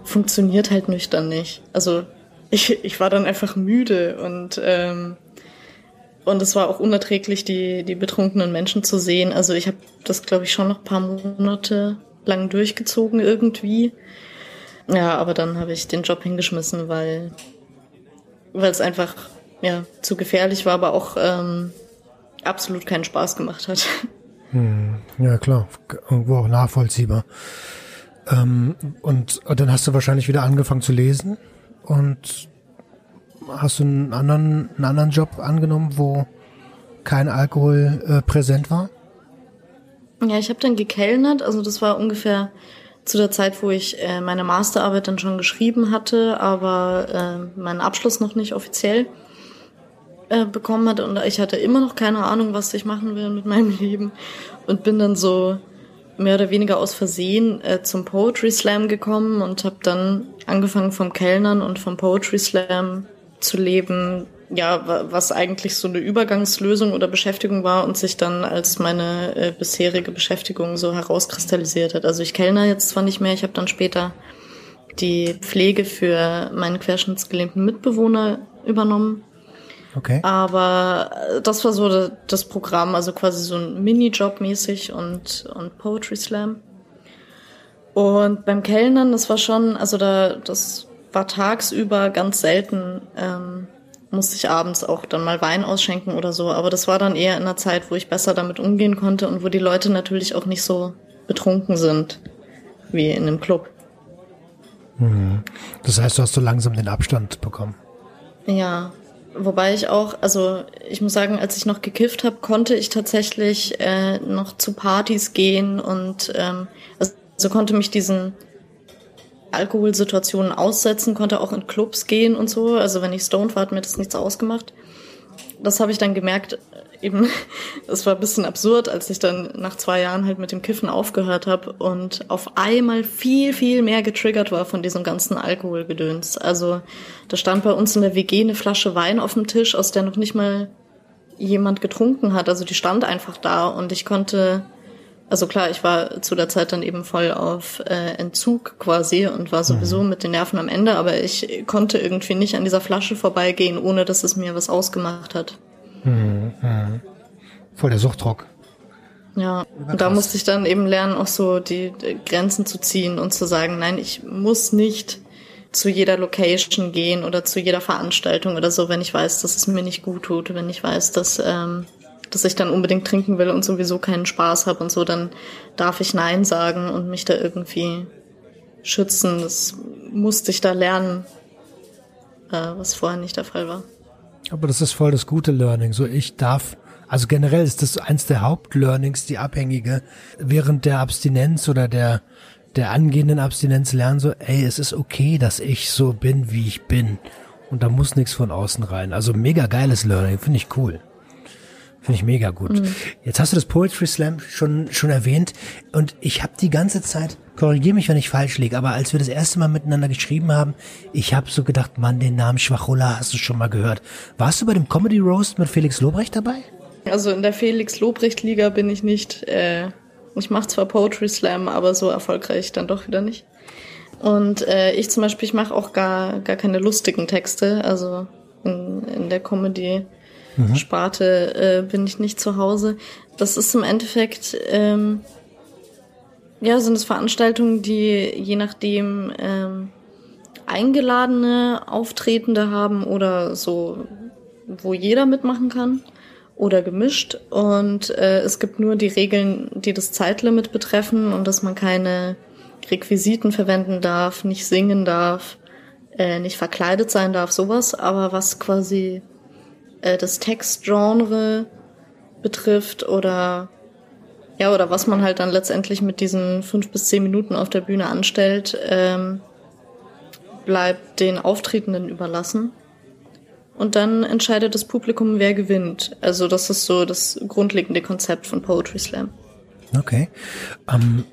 [0.03, 1.61] funktioniert halt nüchtern nicht.
[1.73, 2.03] Also
[2.49, 5.17] ich, ich war dann einfach müde und ähm,
[6.25, 9.31] und es war auch unerträglich, die, die betrunkenen Menschen zu sehen.
[9.31, 13.93] Also ich habe das, glaube ich, schon noch paar Monate lang durchgezogen irgendwie.
[14.87, 17.31] Ja, aber dann habe ich den Job hingeschmissen, weil
[18.53, 19.15] weil es einfach
[19.61, 21.71] ja zu gefährlich war, aber auch ähm,
[22.43, 23.85] absolut keinen Spaß gemacht hat.
[24.51, 25.67] Hm, ja klar,
[26.09, 27.25] irgendwo auch nachvollziehbar.
[28.31, 31.37] Ähm, und, und dann hast du wahrscheinlich wieder angefangen zu lesen
[31.83, 32.47] und
[33.49, 36.25] hast du einen anderen, einen anderen Job angenommen, wo
[37.03, 38.89] kein Alkohol äh, präsent war?
[40.23, 41.41] Ja, ich habe dann gekellnert.
[41.43, 42.51] Also das war ungefähr
[43.05, 47.07] zu der Zeit, wo ich äh, meine Masterarbeit dann schon geschrieben hatte, aber
[47.55, 49.05] äh, meinen Abschluss noch nicht offiziell
[50.29, 51.05] äh, bekommen hatte.
[51.05, 54.11] Und ich hatte immer noch keine Ahnung, was ich machen will mit meinem Leben.
[54.65, 55.57] Und bin dann so
[56.17, 61.13] mehr oder weniger aus Versehen äh, zum Poetry Slam gekommen und habe dann angefangen vom
[61.13, 63.05] Kellnern und vom Poetry Slam
[63.39, 68.79] zu leben, ja, was eigentlich so eine Übergangslösung oder Beschäftigung war und sich dann als
[68.79, 72.05] meine äh, bisherige Beschäftigung so herauskristallisiert hat.
[72.05, 74.13] Also ich kellner jetzt zwar nicht mehr, ich habe dann später
[74.99, 79.23] die Pflege für meinen querschnittsgelähmten Mitbewohner übernommen
[79.95, 80.19] Okay.
[80.23, 85.77] Aber äh, das war so das Programm, also quasi so ein Minijob mäßig und, und
[85.77, 86.61] Poetry Slam.
[87.93, 93.67] Und beim Kellnern, das war schon, also da, das war tagsüber ganz selten, ähm,
[94.15, 96.51] musste ich abends auch dann mal Wein ausschenken oder so.
[96.51, 99.43] Aber das war dann eher in einer Zeit, wo ich besser damit umgehen konnte und
[99.43, 100.93] wo die Leute natürlich auch nicht so
[101.27, 102.19] betrunken sind
[102.91, 103.69] wie in einem Club.
[104.97, 105.43] Mhm.
[105.83, 107.75] Das heißt, du hast so langsam den Abstand bekommen.
[108.45, 108.91] Ja,
[109.37, 113.81] Wobei ich auch, also ich muss sagen, als ich noch gekifft habe, konnte ich tatsächlich
[113.81, 116.67] äh, noch zu Partys gehen und ähm,
[116.99, 118.33] also konnte mich diesen
[119.51, 122.75] Alkoholsituationen aussetzen, konnte auch in Clubs gehen und so.
[122.75, 124.73] Also wenn ich stoned war, hat mir das nichts ausgemacht.
[125.61, 126.59] Das habe ich dann gemerkt,
[127.01, 127.29] eben,
[127.87, 130.89] es war ein bisschen absurd, als ich dann nach zwei Jahren halt mit dem Kiffen
[130.89, 136.37] aufgehört habe und auf einmal viel, viel mehr getriggert war von diesem ganzen Alkoholgedöns.
[136.37, 136.81] Also
[137.27, 140.03] da stand bei uns in der WG eine Flasche Wein auf dem Tisch, aus der
[140.03, 140.69] noch nicht mal
[141.37, 142.49] jemand getrunken hat.
[142.49, 144.63] Also die stand einfach da und ich konnte,
[145.29, 149.51] also klar, ich war zu der Zeit dann eben voll auf äh, Entzug quasi und
[149.51, 150.09] war sowieso mhm.
[150.09, 154.05] mit den Nerven am Ende, aber ich konnte irgendwie nicht an dieser Flasche vorbeigehen, ohne
[154.05, 155.57] dass es mir was ausgemacht hat.
[156.03, 156.53] Mhm.
[156.61, 157.01] Mhm.
[157.75, 158.45] Voll der Suchtdruck.
[159.35, 163.19] Ja, und da musste ich dann eben lernen, auch so die, die Grenzen zu ziehen
[163.19, 165.19] und zu sagen, nein, ich muss nicht
[165.73, 169.67] zu jeder Location gehen oder zu jeder Veranstaltung oder so, wenn ich weiß, dass es
[169.67, 171.85] mir nicht gut tut, wenn ich weiß, dass, ähm,
[172.31, 175.29] dass ich dann unbedingt trinken will und sowieso keinen Spaß habe und so, dann
[175.75, 178.05] darf ich Nein sagen und mich da irgendwie
[178.83, 179.41] schützen.
[179.41, 179.75] Das
[180.11, 181.25] musste ich da lernen,
[182.51, 183.83] äh, was vorher nicht der Fall war.
[184.51, 185.93] Aber das ist voll das gute Learning.
[185.93, 190.03] So, ich darf, also generell ist das eins der Hauptlearnings, die Abhängige
[190.37, 192.21] während der Abstinenz oder der,
[192.75, 196.83] der angehenden Abstinenz lernen so, ey, es ist okay, dass ich so bin, wie ich
[196.83, 197.17] bin.
[197.71, 199.11] Und da muss nichts von außen rein.
[199.11, 200.99] Also mega geiles Learning, finde ich cool.
[202.05, 202.81] Finde ich mega gut.
[202.81, 202.95] Mhm.
[203.23, 205.53] Jetzt hast du das Poetry Slam schon schon erwähnt
[205.91, 209.17] und ich habe die ganze Zeit, korrigiere mich, wenn ich falsch liege, aber als wir
[209.17, 210.75] das erste Mal miteinander geschrieben haben,
[211.13, 214.03] ich habe so gedacht, Mann, den Namen Schwachulla hast du schon mal gehört.
[214.37, 216.57] Warst du bei dem Comedy Roast mit Felix Lobrecht dabei?
[217.05, 219.47] Also in der Felix Lobrecht Liga bin ich nicht.
[219.47, 219.87] Äh,
[220.35, 223.45] ich mache zwar Poetry Slam, aber so erfolgreich dann doch wieder nicht.
[224.19, 227.83] Und äh, ich zum Beispiel, ich mache auch gar gar keine lustigen Texte.
[227.83, 228.27] Also
[228.63, 230.05] in, in der Comedy
[230.57, 230.75] mhm.
[230.75, 232.97] Sparte äh, bin ich nicht zu Hause.
[233.37, 235.21] Das ist im Endeffekt, ähm,
[236.61, 239.89] ja, sind es Veranstaltungen, die je nachdem ähm,
[240.65, 244.05] eingeladene Auftretende haben oder so,
[244.67, 246.01] wo jeder mitmachen kann
[246.55, 247.37] oder gemischt.
[247.49, 252.35] Und äh, es gibt nur die Regeln, die das Zeitlimit betreffen und dass man keine
[252.89, 255.57] Requisiten verwenden darf, nicht singen darf,
[256.17, 257.93] äh, nicht verkleidet sein darf, sowas.
[257.93, 259.21] Aber was quasi
[260.05, 261.65] äh, das Textgenre
[262.41, 263.69] betrifft oder
[264.57, 267.81] ja, oder was man halt dann letztendlich mit diesen fünf bis zehn Minuten auf der
[267.81, 269.41] Bühne anstellt, ähm,
[270.65, 272.71] bleibt den Auftretenden überlassen.
[273.77, 276.15] Und dann entscheidet das Publikum, wer gewinnt.
[276.21, 279.31] Also das ist so das grundlegende Konzept von Poetry Slam.
[279.97, 280.29] Okay.
[280.87, 281.23] Um, ähm,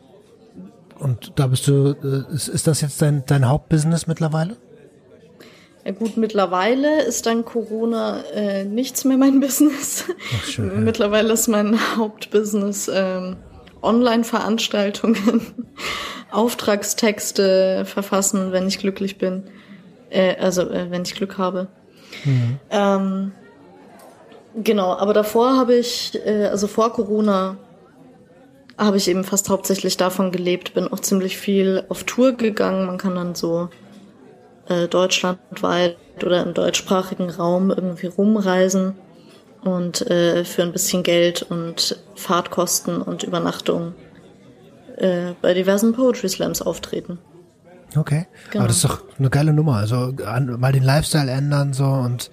[0.99, 4.57] und da bist du, äh, ist, ist das jetzt dein, dein Hauptbusiness mittlerweile?
[5.85, 10.05] Ja gut, mittlerweile ist dann Corona äh, nichts mehr mein Business.
[10.37, 10.74] Ach, schön, ja.
[10.74, 13.37] Mittlerweile ist mein Hauptbusiness ähm,
[13.83, 15.41] Online-Veranstaltungen,
[16.30, 19.45] Auftragstexte verfassen, wenn ich glücklich bin.
[20.11, 21.68] Äh, also äh, wenn ich Glück habe.
[22.24, 22.61] Mhm.
[22.70, 23.33] Ähm,
[24.62, 27.57] genau, aber davor habe ich, äh, also vor Corona
[28.78, 32.87] habe ich eben fast hauptsächlich davon gelebt, bin auch ziemlich viel auf Tour gegangen.
[32.87, 33.68] Man kann dann so
[34.73, 38.95] äh, deutschlandweit oder im deutschsprachigen Raum irgendwie rumreisen
[39.64, 43.95] und äh, für ein bisschen Geld und Fahrtkosten und Übernachtung
[44.97, 47.18] äh, bei diversen Poetry Slams auftreten.
[47.97, 48.62] Okay, genau.
[48.62, 49.77] aber das ist doch eine geile Nummer.
[49.77, 52.31] Also an, mal den Lifestyle ändern so und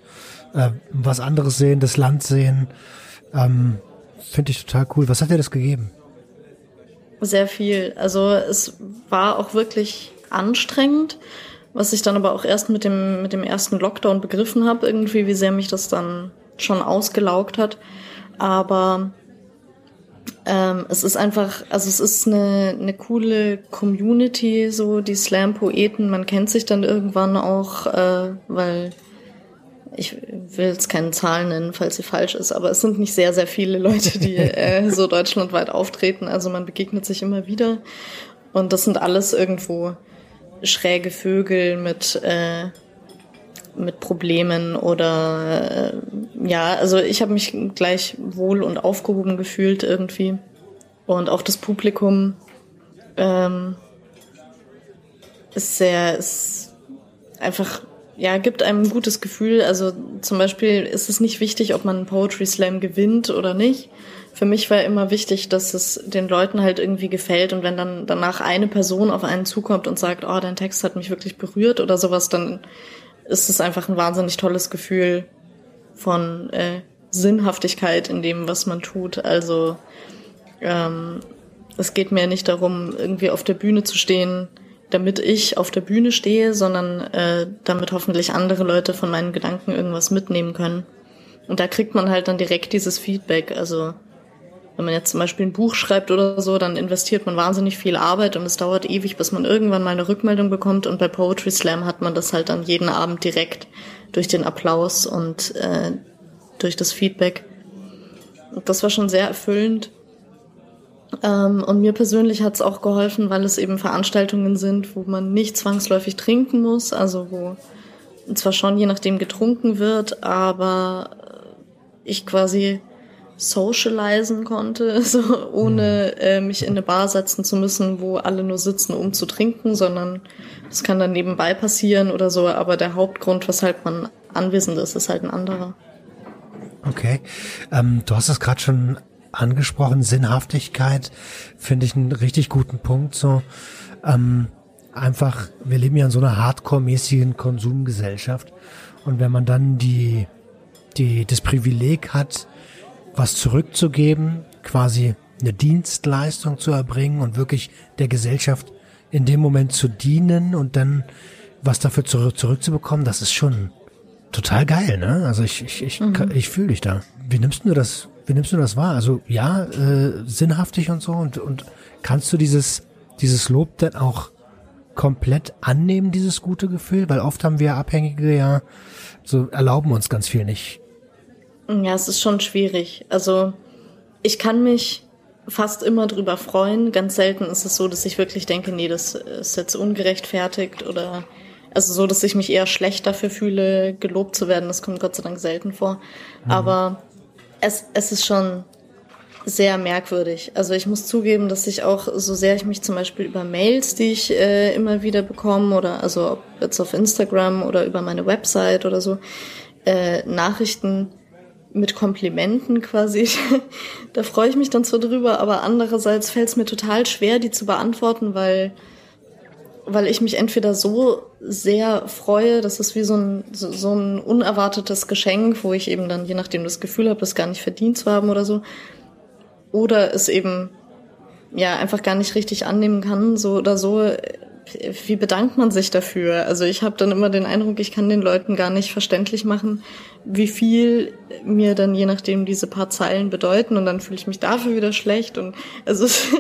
[0.54, 2.68] äh, was anderes sehen, das Land sehen.
[3.34, 3.80] Ähm,
[4.20, 5.10] Finde ich total cool.
[5.10, 5.92] Was hat dir das gegeben?
[7.22, 7.94] Sehr viel.
[7.98, 8.78] Also es
[9.10, 11.18] war auch wirklich anstrengend
[11.74, 15.28] was ich dann aber auch erst mit dem, mit dem ersten Lockdown begriffen habe, irgendwie,
[15.28, 17.78] wie sehr mich das dann schon ausgelaugt hat.
[18.38, 19.12] Aber
[20.46, 26.10] ähm, es ist einfach, also es ist eine, eine coole Community, so die Slam-Poeten.
[26.10, 28.92] Man kennt sich dann irgendwann auch, äh, weil
[29.96, 33.34] ich will jetzt keine Zahlen nennen, falls sie falsch ist, aber es sind nicht sehr,
[33.34, 36.28] sehr viele Leute, die äh, so deutschlandweit auftreten.
[36.28, 37.80] Also man begegnet sich immer wieder.
[38.54, 39.96] Und das sind alles irgendwo
[40.64, 42.68] schräge Vögel mit äh,
[43.76, 50.38] mit Problemen oder äh, ja, also ich habe mich gleich wohl und aufgehoben gefühlt irgendwie
[51.05, 52.36] und auch das Publikum
[53.18, 53.76] ähm,
[55.55, 56.74] ist sehr ist
[57.39, 57.82] einfach
[58.18, 59.62] ja gibt einem ein gutes Gefühl.
[59.62, 63.89] Also zum Beispiel ist es nicht wichtig, ob man einen Poetry Slam gewinnt oder nicht,
[64.34, 68.06] für mich war immer wichtig, dass es den Leuten halt irgendwie gefällt und wenn dann
[68.06, 71.80] danach eine Person auf einen zukommt und sagt, oh, dein Text hat mich wirklich berührt
[71.80, 72.62] oder sowas, dann
[73.26, 75.26] ist es einfach ein wahnsinnig tolles Gefühl
[75.94, 79.24] von äh, Sinnhaftigkeit in dem, was man tut.
[79.26, 79.78] Also
[80.62, 81.20] ähm,
[81.78, 84.48] es geht mir nicht darum, irgendwie auf der Bühne zu stehen,
[84.90, 89.72] damit ich auf der Bühne stehe, sondern äh, damit hoffentlich andere Leute von meinen Gedanken
[89.72, 90.86] irgendwas mitnehmen können.
[91.48, 93.56] Und da kriegt man halt dann direkt dieses Feedback.
[93.56, 93.94] Also
[94.80, 97.98] wenn man jetzt zum Beispiel ein Buch schreibt oder so, dann investiert man wahnsinnig viel
[97.98, 100.88] Arbeit und es dauert ewig, bis man irgendwann mal eine Rückmeldung bekommt.
[100.88, 103.68] Und bei Poetry Slam hat man das halt dann jeden Abend direkt
[104.14, 105.92] durch den Applaus und äh,
[106.60, 107.44] durch das Feedback.
[108.56, 109.92] Und das war schon sehr erfüllend.
[111.24, 115.34] Ähm, und mir persönlich hat es auch geholfen, weil es eben Veranstaltungen sind, wo man
[115.34, 117.58] nicht zwangsläufig trinken muss, also wo
[118.34, 121.10] zwar schon je nachdem getrunken wird, aber
[122.06, 122.80] ich quasi
[123.40, 126.22] socialisen konnte, so ohne mhm.
[126.22, 129.76] äh, mich in eine Bar setzen zu müssen, wo alle nur sitzen, um zu trinken,
[129.76, 130.22] sondern
[130.70, 135.10] das kann dann nebenbei passieren oder so, aber der Hauptgrund, weshalb man anwesend ist, ist
[135.10, 135.74] halt ein anderer.
[136.88, 137.22] Okay.
[137.72, 138.98] Ähm, du hast es gerade schon
[139.32, 141.12] angesprochen, Sinnhaftigkeit
[141.58, 143.16] finde ich einen richtig guten Punkt.
[143.16, 143.42] So
[144.04, 144.48] ähm,
[144.94, 148.54] einfach, wir leben ja in so einer hardcore-mäßigen Konsumgesellschaft
[149.06, 150.28] und wenn man dann die
[150.98, 152.48] die das Privileg hat,
[153.16, 158.72] was zurückzugeben, quasi eine Dienstleistung zu erbringen und wirklich der Gesellschaft
[159.12, 161.03] in dem Moment zu dienen und dann
[161.62, 163.72] was dafür zurück, zurückzubekommen, das ist schon
[164.32, 165.26] total geil, ne?
[165.26, 166.32] Also ich, ich, ich, mhm.
[166.34, 167.01] ich fühle dich da.
[167.28, 168.95] Wie nimmst du das, wie nimmst du das wahr?
[168.95, 171.66] Also ja, äh, sinnhaftig und so und, und
[172.01, 172.84] kannst du dieses,
[173.22, 174.32] dieses Lob dann auch
[174.95, 177.10] komplett annehmen, dieses gute Gefühl?
[177.10, 178.62] Weil oft haben wir Abhängige ja,
[179.24, 180.79] so erlauben uns ganz viel nicht.
[181.70, 183.06] Ja, es ist schon schwierig.
[183.10, 183.54] Also
[184.24, 185.06] ich kann mich
[185.48, 186.92] fast immer drüber freuen.
[186.92, 191.24] Ganz selten ist es so, dass ich wirklich denke, nee, das ist jetzt ungerechtfertigt oder
[191.74, 194.68] also so, dass ich mich eher schlecht dafür fühle, gelobt zu werden.
[194.68, 196.02] Das kommt Gott sei Dank selten vor.
[196.46, 196.52] Mhm.
[196.52, 197.04] Aber
[197.62, 198.64] es, es ist schon
[199.46, 200.52] sehr merkwürdig.
[200.56, 203.94] Also ich muss zugeben, dass ich auch, so sehr ich mich zum Beispiel über Mails,
[203.96, 208.26] die ich äh, immer wieder bekomme, oder also ob jetzt auf Instagram oder über meine
[208.26, 209.20] Website oder so,
[209.86, 211.10] äh, Nachrichten
[211.72, 213.30] mit Komplimenten quasi,
[214.14, 217.52] da freue ich mich dann zwar drüber, aber andererseits fällt es mir total schwer, die
[217.52, 218.74] zu beantworten, weil
[219.92, 224.20] weil ich mich entweder so sehr freue, das ist wie so ein, so, so ein
[224.20, 227.98] unerwartetes Geschenk, wo ich eben dann, je nachdem, das Gefühl habe, das gar nicht verdient
[227.98, 228.62] zu haben oder so,
[229.72, 230.70] oder es eben
[231.56, 234.12] ja einfach gar nicht richtig annehmen kann, so oder so.
[235.06, 236.46] Wie bedankt man sich dafür?
[236.46, 239.84] Also ich habe dann immer den Eindruck, ich kann den Leuten gar nicht verständlich machen,
[240.26, 241.14] wie viel
[241.44, 244.94] mir dann je nachdem diese paar Zeilen bedeuten und dann fühle ich mich dafür wieder
[244.94, 245.56] schlecht und
[245.86, 246.32] also es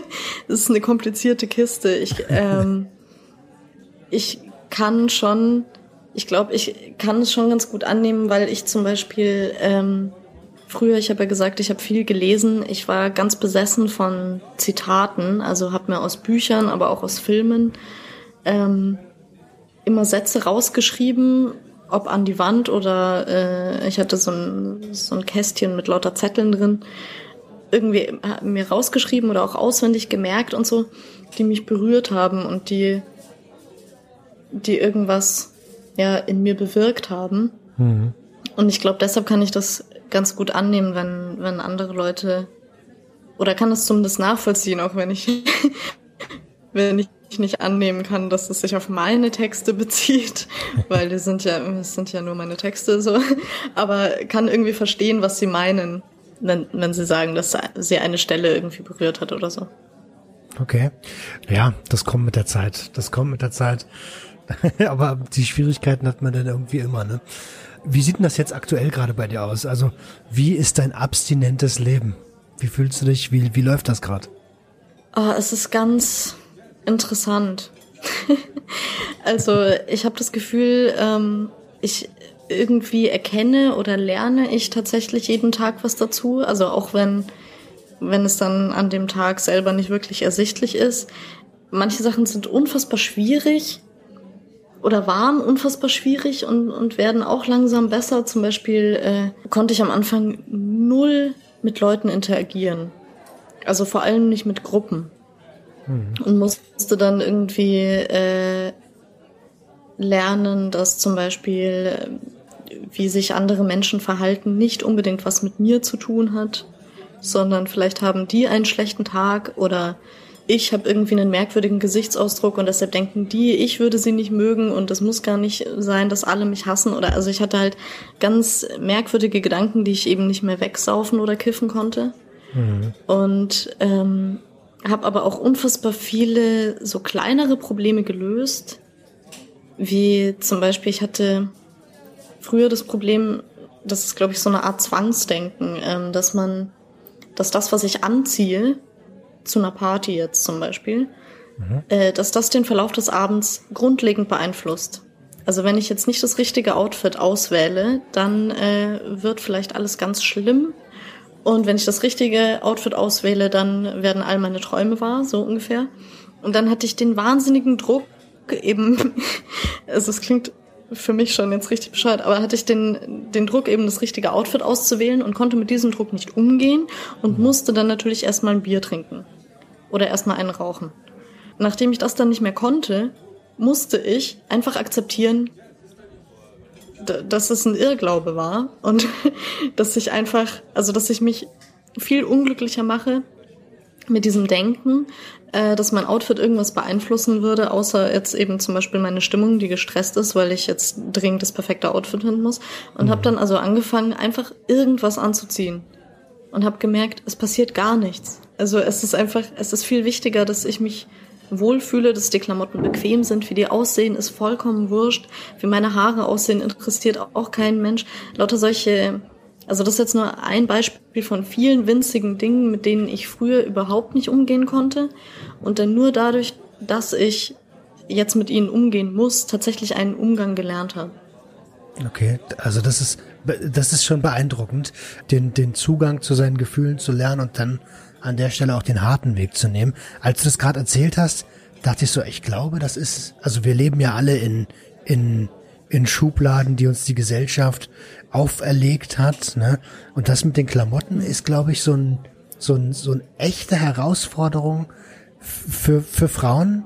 [0.47, 1.95] ist eine komplizierte Kiste.
[1.95, 2.87] Ich ähm,
[4.09, 5.65] ich kann schon,
[6.13, 10.11] ich glaube, ich kann es schon ganz gut annehmen, weil ich zum Beispiel ähm,
[10.67, 12.63] früher, ich habe ja gesagt, ich habe viel gelesen.
[12.67, 17.73] Ich war ganz besessen von Zitaten, also habe mir aus Büchern, aber auch aus Filmen
[18.49, 18.97] ähm,
[19.85, 21.53] immer Sätze rausgeschrieben,
[21.89, 26.15] ob an die Wand oder äh, ich hatte so ein, so ein Kästchen mit lauter
[26.15, 26.79] Zetteln drin,
[27.71, 30.85] irgendwie mir rausgeschrieben oder auch auswendig gemerkt und so,
[31.37, 33.01] die mich berührt haben und die
[34.51, 35.53] die irgendwas
[35.97, 37.51] ja in mir bewirkt haben.
[37.77, 38.13] Mhm.
[38.55, 42.47] Und ich glaube, deshalb kann ich das ganz gut annehmen, wenn, wenn andere Leute
[43.37, 45.43] oder kann das zumindest nachvollziehen, auch wenn ich,
[46.73, 50.47] wenn ich nicht annehmen kann, dass es sich auf meine Texte bezieht,
[50.87, 53.19] weil die sind ja, es sind ja nur meine Texte so,
[53.75, 56.03] aber kann irgendwie verstehen, was sie meinen,
[56.39, 59.67] wenn, wenn sie sagen, dass sie eine Stelle irgendwie berührt hat oder so.
[60.59, 60.91] Okay.
[61.47, 62.97] Ja, das kommt mit der Zeit.
[62.97, 63.85] Das kommt mit der Zeit.
[64.87, 67.21] Aber die Schwierigkeiten hat man dann irgendwie immer, ne?
[67.85, 69.65] Wie sieht denn das jetzt aktuell gerade bei dir aus?
[69.65, 69.91] Also,
[70.29, 72.15] wie ist dein abstinentes Leben?
[72.57, 73.31] Wie fühlst du dich?
[73.31, 74.27] Wie, wie läuft das gerade?
[75.15, 76.35] Oh, es ist ganz
[76.89, 77.71] interessant.
[79.23, 79.53] also,
[79.87, 81.49] ich habe das Gefühl, ähm,
[81.81, 82.09] ich
[82.49, 86.39] irgendwie erkenne oder lerne ich tatsächlich jeden Tag was dazu.
[86.39, 87.25] Also auch wenn,
[87.99, 91.09] wenn es dann an dem Tag selber nicht wirklich ersichtlich ist.
[91.71, 93.81] Manche Sachen sind unfassbar schwierig
[94.81, 98.25] oder waren unfassbar schwierig und, und werden auch langsam besser.
[98.25, 102.91] Zum Beispiel äh, konnte ich am Anfang null mit Leuten interagieren.
[103.65, 105.11] Also vor allem nicht mit Gruppen.
[105.89, 106.13] Mhm.
[106.23, 108.71] Und musste dann irgendwie äh,
[109.97, 115.81] lernen, dass zum Beispiel, äh, wie sich andere Menschen verhalten, nicht unbedingt was mit mir
[115.81, 116.65] zu tun hat,
[117.19, 119.97] sondern vielleicht haben die einen schlechten Tag oder
[120.47, 124.71] ich habe irgendwie einen merkwürdigen Gesichtsausdruck und deshalb denken die, ich würde sie nicht mögen
[124.71, 127.77] und es muss gar nicht sein, dass alle mich hassen oder also ich hatte halt
[128.19, 132.13] ganz merkwürdige Gedanken, die ich eben nicht mehr wegsaufen oder kiffen konnte.
[132.55, 132.93] Mhm.
[133.05, 134.39] Und ähm,
[134.87, 138.79] habe aber auch unfassbar viele so kleinere Probleme gelöst,
[139.77, 141.49] wie zum Beispiel ich hatte
[142.39, 143.43] früher das Problem,
[143.83, 146.71] das ist glaube ich so eine Art Zwangsdenken, ähm, dass man,
[147.35, 148.77] dass das, was ich anziehe,
[149.43, 151.07] zu einer Party jetzt zum Beispiel,
[151.57, 151.83] mhm.
[151.89, 155.03] äh, dass das den Verlauf des Abends grundlegend beeinflusst.
[155.45, 160.23] Also wenn ich jetzt nicht das richtige Outfit auswähle, dann äh, wird vielleicht alles ganz
[160.23, 160.73] schlimm.
[161.43, 165.87] Und wenn ich das richtige Outfit auswähle, dann werden all meine Träume wahr, so ungefähr.
[166.41, 168.03] Und dann hatte ich den wahnsinnigen Druck,
[168.61, 169.13] eben,
[169.87, 170.51] also es klingt
[170.91, 174.31] für mich schon jetzt richtig bescheuert, aber hatte ich den, den Druck, eben das richtige
[174.31, 176.87] Outfit auszuwählen und konnte mit diesem Druck nicht umgehen
[177.21, 177.43] und mhm.
[177.43, 179.25] musste dann natürlich erstmal ein Bier trinken
[179.91, 180.91] oder erstmal einen rauchen.
[181.57, 183.11] Nachdem ich das dann nicht mehr konnte,
[183.57, 185.49] musste ich einfach akzeptieren,
[186.99, 189.07] dass es ein Irrglaube war und
[189.75, 191.47] dass ich einfach, also dass ich mich
[191.97, 193.23] viel unglücklicher mache
[194.07, 195.07] mit diesem Denken,
[195.51, 199.67] äh, dass mein Outfit irgendwas beeinflussen würde, außer jetzt eben zum Beispiel meine Stimmung, die
[199.67, 202.59] gestresst ist, weil ich jetzt dringend das perfekte Outfit finden muss.
[202.95, 203.11] Und mhm.
[203.11, 205.83] habe dann also angefangen, einfach irgendwas anzuziehen.
[206.51, 208.41] Und habe gemerkt, es passiert gar nichts.
[208.57, 211.07] Also es ist einfach, es ist viel wichtiger, dass ich mich
[211.51, 215.27] wohlfühle, dass die Klamotten bequem sind, wie die aussehen, ist vollkommen wurscht.
[215.59, 218.05] Wie meine Haare aussehen, interessiert auch keinen Mensch.
[218.35, 219.21] Lauter solche
[219.67, 223.63] Also das ist jetzt nur ein Beispiel von vielen winzigen Dingen, mit denen ich früher
[223.63, 225.09] überhaupt nicht umgehen konnte
[225.61, 227.55] und dann nur dadurch, dass ich
[228.07, 231.11] jetzt mit ihnen umgehen muss, tatsächlich einen Umgang gelernt habe.
[232.07, 234.93] Okay, also das ist das ist schon beeindruckend,
[235.31, 237.79] den den Zugang zu seinen Gefühlen zu lernen und dann
[238.21, 239.93] an der Stelle auch den harten Weg zu nehmen.
[240.21, 241.45] Als du das gerade erzählt hast,
[241.83, 244.67] dachte ich so, ich glaube, das ist also wir leben ja alle in
[245.05, 245.49] in
[245.89, 247.89] in Schubladen, die uns die Gesellschaft
[248.31, 249.79] auferlegt hat, ne?
[250.13, 252.19] Und das mit den Klamotten ist, glaube ich, so ein
[252.57, 254.87] so ein so eine echte Herausforderung
[255.39, 256.83] für für Frauen,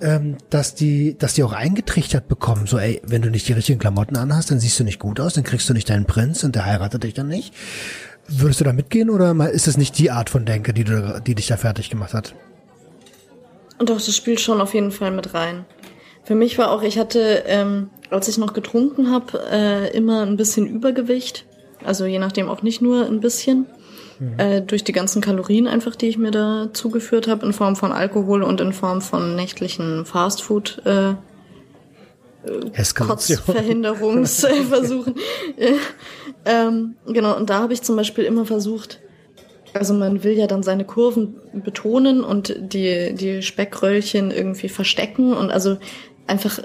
[0.00, 3.78] ähm, dass die, dass die auch eingetrichtert bekommen, so ey, wenn du nicht die richtigen
[3.78, 6.54] Klamotten anhast, dann siehst du nicht gut aus, dann kriegst du nicht deinen Prinz und
[6.54, 7.54] der heiratet dich dann nicht.
[8.28, 11.34] Würdest du da mitgehen oder ist es nicht die Art von Denke, die, du, die
[11.34, 12.34] dich da fertig gemacht hat?
[13.78, 15.64] Doch, das spielt schon auf jeden Fall mit rein.
[16.22, 20.36] Für mich war auch, ich hatte, ähm, als ich noch getrunken habe, äh, immer ein
[20.36, 21.44] bisschen Übergewicht.
[21.84, 23.66] Also je nachdem auch nicht nur ein bisschen.
[24.18, 24.38] Mhm.
[24.38, 27.92] Äh, durch die ganzen Kalorien einfach, die ich mir da zugeführt habe, in Form von
[27.92, 30.80] Alkohol und in Form von nächtlichen Fastfood.
[32.46, 35.14] Äh, Kotzverhinderungsversuchen.
[36.44, 39.00] ähm, genau, und da habe ich zum Beispiel immer versucht,
[39.72, 45.50] also man will ja dann seine Kurven betonen und die, die Speckröllchen irgendwie verstecken und
[45.50, 45.78] also
[46.26, 46.60] einfach,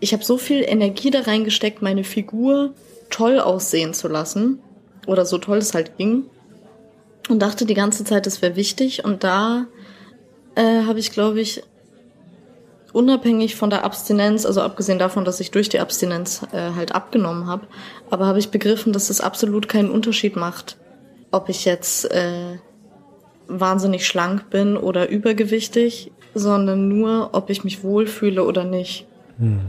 [0.00, 2.74] ich habe so viel Energie da reingesteckt, meine Figur
[3.10, 4.58] toll aussehen zu lassen
[5.06, 6.24] oder so toll es halt ging
[7.28, 9.04] und dachte die ganze Zeit, das wäre wichtig.
[9.04, 9.66] Und da
[10.54, 11.62] äh, habe ich, glaube ich,
[12.92, 17.46] unabhängig von der Abstinenz, also abgesehen davon, dass ich durch die Abstinenz äh, halt abgenommen
[17.46, 17.66] habe,
[18.10, 20.76] aber habe ich begriffen, dass es absolut keinen Unterschied macht,
[21.30, 22.58] ob ich jetzt äh,
[23.48, 29.06] wahnsinnig schlank bin oder übergewichtig, sondern nur, ob ich mich wohlfühle oder nicht.
[29.38, 29.60] Mhm.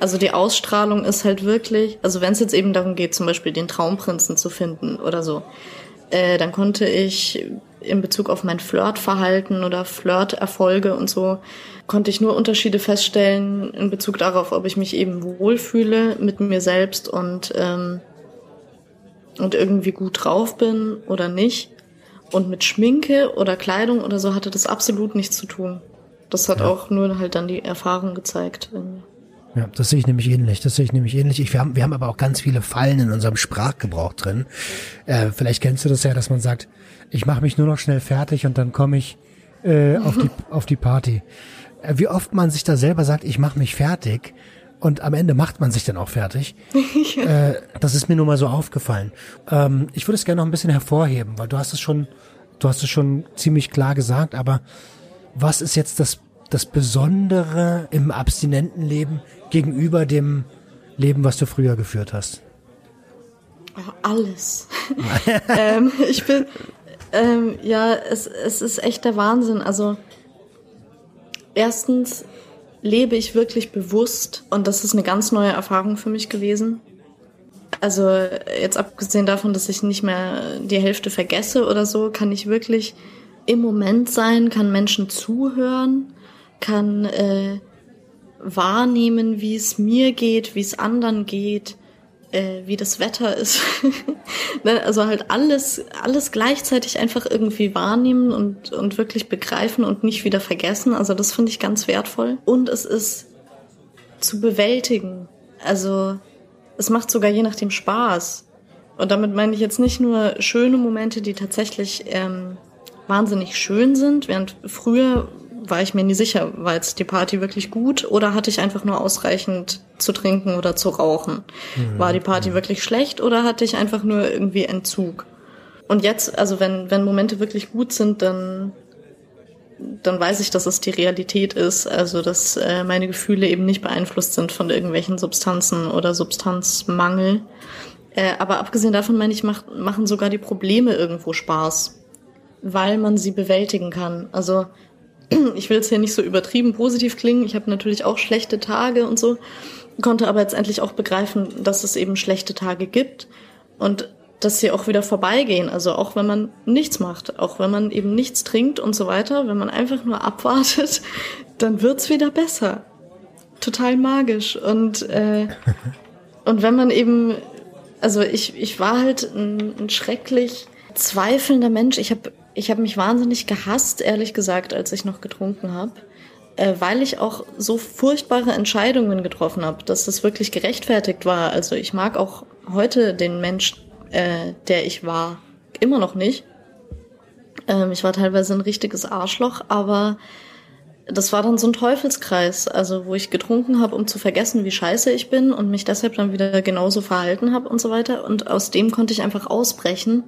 [0.00, 3.52] Also die Ausstrahlung ist halt wirklich, also wenn es jetzt eben darum geht, zum Beispiel
[3.52, 5.42] den Traumprinzen zu finden oder so,
[6.10, 7.44] äh, dann konnte ich
[7.80, 11.38] in Bezug auf mein Flirtverhalten oder Flirterfolge und so,
[11.86, 16.60] konnte ich nur Unterschiede feststellen in Bezug darauf, ob ich mich eben wohlfühle mit mir
[16.60, 18.00] selbst und, ähm,
[19.38, 21.70] und irgendwie gut drauf bin oder nicht.
[22.30, 25.80] Und mit Schminke oder Kleidung oder so hatte das absolut nichts zu tun.
[26.28, 26.66] Das hat ja.
[26.66, 28.68] auch nur halt dann die Erfahrung gezeigt.
[28.72, 29.02] Irgendwie.
[29.54, 30.60] Ja, das sehe ich nämlich ähnlich.
[30.60, 31.40] Das sehe ich nämlich ähnlich.
[31.40, 34.46] Ich, wir, haben, wir haben aber auch ganz viele Fallen in unserem Sprachgebrauch drin.
[35.06, 36.68] Äh, vielleicht kennst du das ja, dass man sagt,
[37.10, 39.18] ich mache mich nur noch schnell fertig und dann komme ich
[39.64, 41.22] äh, auf, die, auf die Party.
[41.82, 44.34] Äh, wie oft man sich da selber sagt, ich mache mich fertig
[44.80, 46.54] und am Ende macht man sich dann auch fertig.
[47.16, 47.50] ja.
[47.50, 49.12] äh, das ist mir nur mal so aufgefallen.
[49.50, 52.08] Ähm, ich würde es gerne noch ein bisschen hervorheben, weil du hast es schon,
[52.58, 54.60] du hast es schon ziemlich klar gesagt, aber
[55.34, 60.44] was ist jetzt das das Besondere im abstinenten Leben gegenüber dem
[60.96, 62.42] Leben, was du früher geführt hast?
[64.02, 64.66] Alles.
[65.48, 66.46] ähm, ich bin,
[67.12, 69.60] ähm, ja, es, es ist echt der Wahnsinn.
[69.60, 69.96] Also,
[71.54, 72.24] erstens
[72.82, 76.80] lebe ich wirklich bewusst und das ist eine ganz neue Erfahrung für mich gewesen.
[77.80, 78.08] Also,
[78.60, 82.94] jetzt abgesehen davon, dass ich nicht mehr die Hälfte vergesse oder so, kann ich wirklich
[83.46, 86.12] im Moment sein, kann Menschen zuhören,
[86.60, 87.60] kann äh,
[88.40, 91.76] wahrnehmen, wie es mir geht, wie es anderen geht,
[92.32, 93.60] äh, wie das Wetter ist.
[94.64, 94.82] ne?
[94.82, 100.40] Also halt alles, alles gleichzeitig einfach irgendwie wahrnehmen und, und wirklich begreifen und nicht wieder
[100.40, 100.94] vergessen.
[100.94, 102.38] Also das finde ich ganz wertvoll.
[102.44, 103.26] Und es ist
[104.20, 105.28] zu bewältigen.
[105.64, 106.18] Also
[106.76, 108.46] es macht sogar je nachdem Spaß.
[108.96, 112.58] Und damit meine ich jetzt nicht nur schöne Momente, die tatsächlich ähm,
[113.06, 115.28] wahnsinnig schön sind, während früher
[115.70, 118.84] war ich mir nie sicher, war jetzt die Party wirklich gut oder hatte ich einfach
[118.84, 121.44] nur ausreichend zu trinken oder zu rauchen?
[121.76, 121.98] Mhm.
[121.98, 125.26] War die Party wirklich schlecht oder hatte ich einfach nur irgendwie Entzug?
[125.88, 128.72] Und jetzt, also wenn, wenn Momente wirklich gut sind, dann,
[130.02, 133.80] dann weiß ich, dass es die Realität ist, also dass äh, meine Gefühle eben nicht
[133.80, 137.40] beeinflusst sind von irgendwelchen Substanzen oder Substanzmangel.
[138.14, 141.98] Äh, aber abgesehen davon meine ich, mach, machen sogar die Probleme irgendwo Spaß,
[142.60, 144.28] weil man sie bewältigen kann.
[144.32, 144.66] Also
[145.54, 147.44] ich will jetzt hier nicht so übertrieben positiv klingen.
[147.44, 149.38] Ich habe natürlich auch schlechte Tage und so,
[150.00, 153.28] konnte aber jetzt endlich auch begreifen, dass es eben schlechte Tage gibt
[153.78, 154.08] und
[154.40, 155.68] dass sie auch wieder vorbeigehen.
[155.68, 159.48] Also auch wenn man nichts macht, auch wenn man eben nichts trinkt und so weiter,
[159.48, 161.02] wenn man einfach nur abwartet,
[161.58, 162.84] dann wird's wieder besser.
[163.60, 164.56] Total magisch.
[164.56, 165.48] Und, äh,
[166.44, 167.34] und wenn man eben,
[168.00, 171.98] also ich, ich war halt ein, ein schrecklich zweifelnder Mensch.
[171.98, 175.92] Ich habe ich habe mich wahnsinnig gehasst, ehrlich gesagt, als ich noch getrunken habe,
[176.56, 181.52] äh, weil ich auch so furchtbare Entscheidungen getroffen habe, dass das wirklich gerechtfertigt war.
[181.52, 183.74] Also ich mag auch heute den Mensch
[184.10, 185.38] äh, der ich war.
[185.80, 186.44] Immer noch nicht.
[187.66, 190.18] Ähm, ich war teilweise ein richtiges Arschloch, aber
[191.06, 194.70] das war dann so ein Teufelskreis, also wo ich getrunken habe, um zu vergessen, wie
[194.70, 198.24] scheiße ich bin und mich deshalb dann wieder genauso verhalten habe und so weiter.
[198.24, 200.24] Und aus dem konnte ich einfach ausbrechen.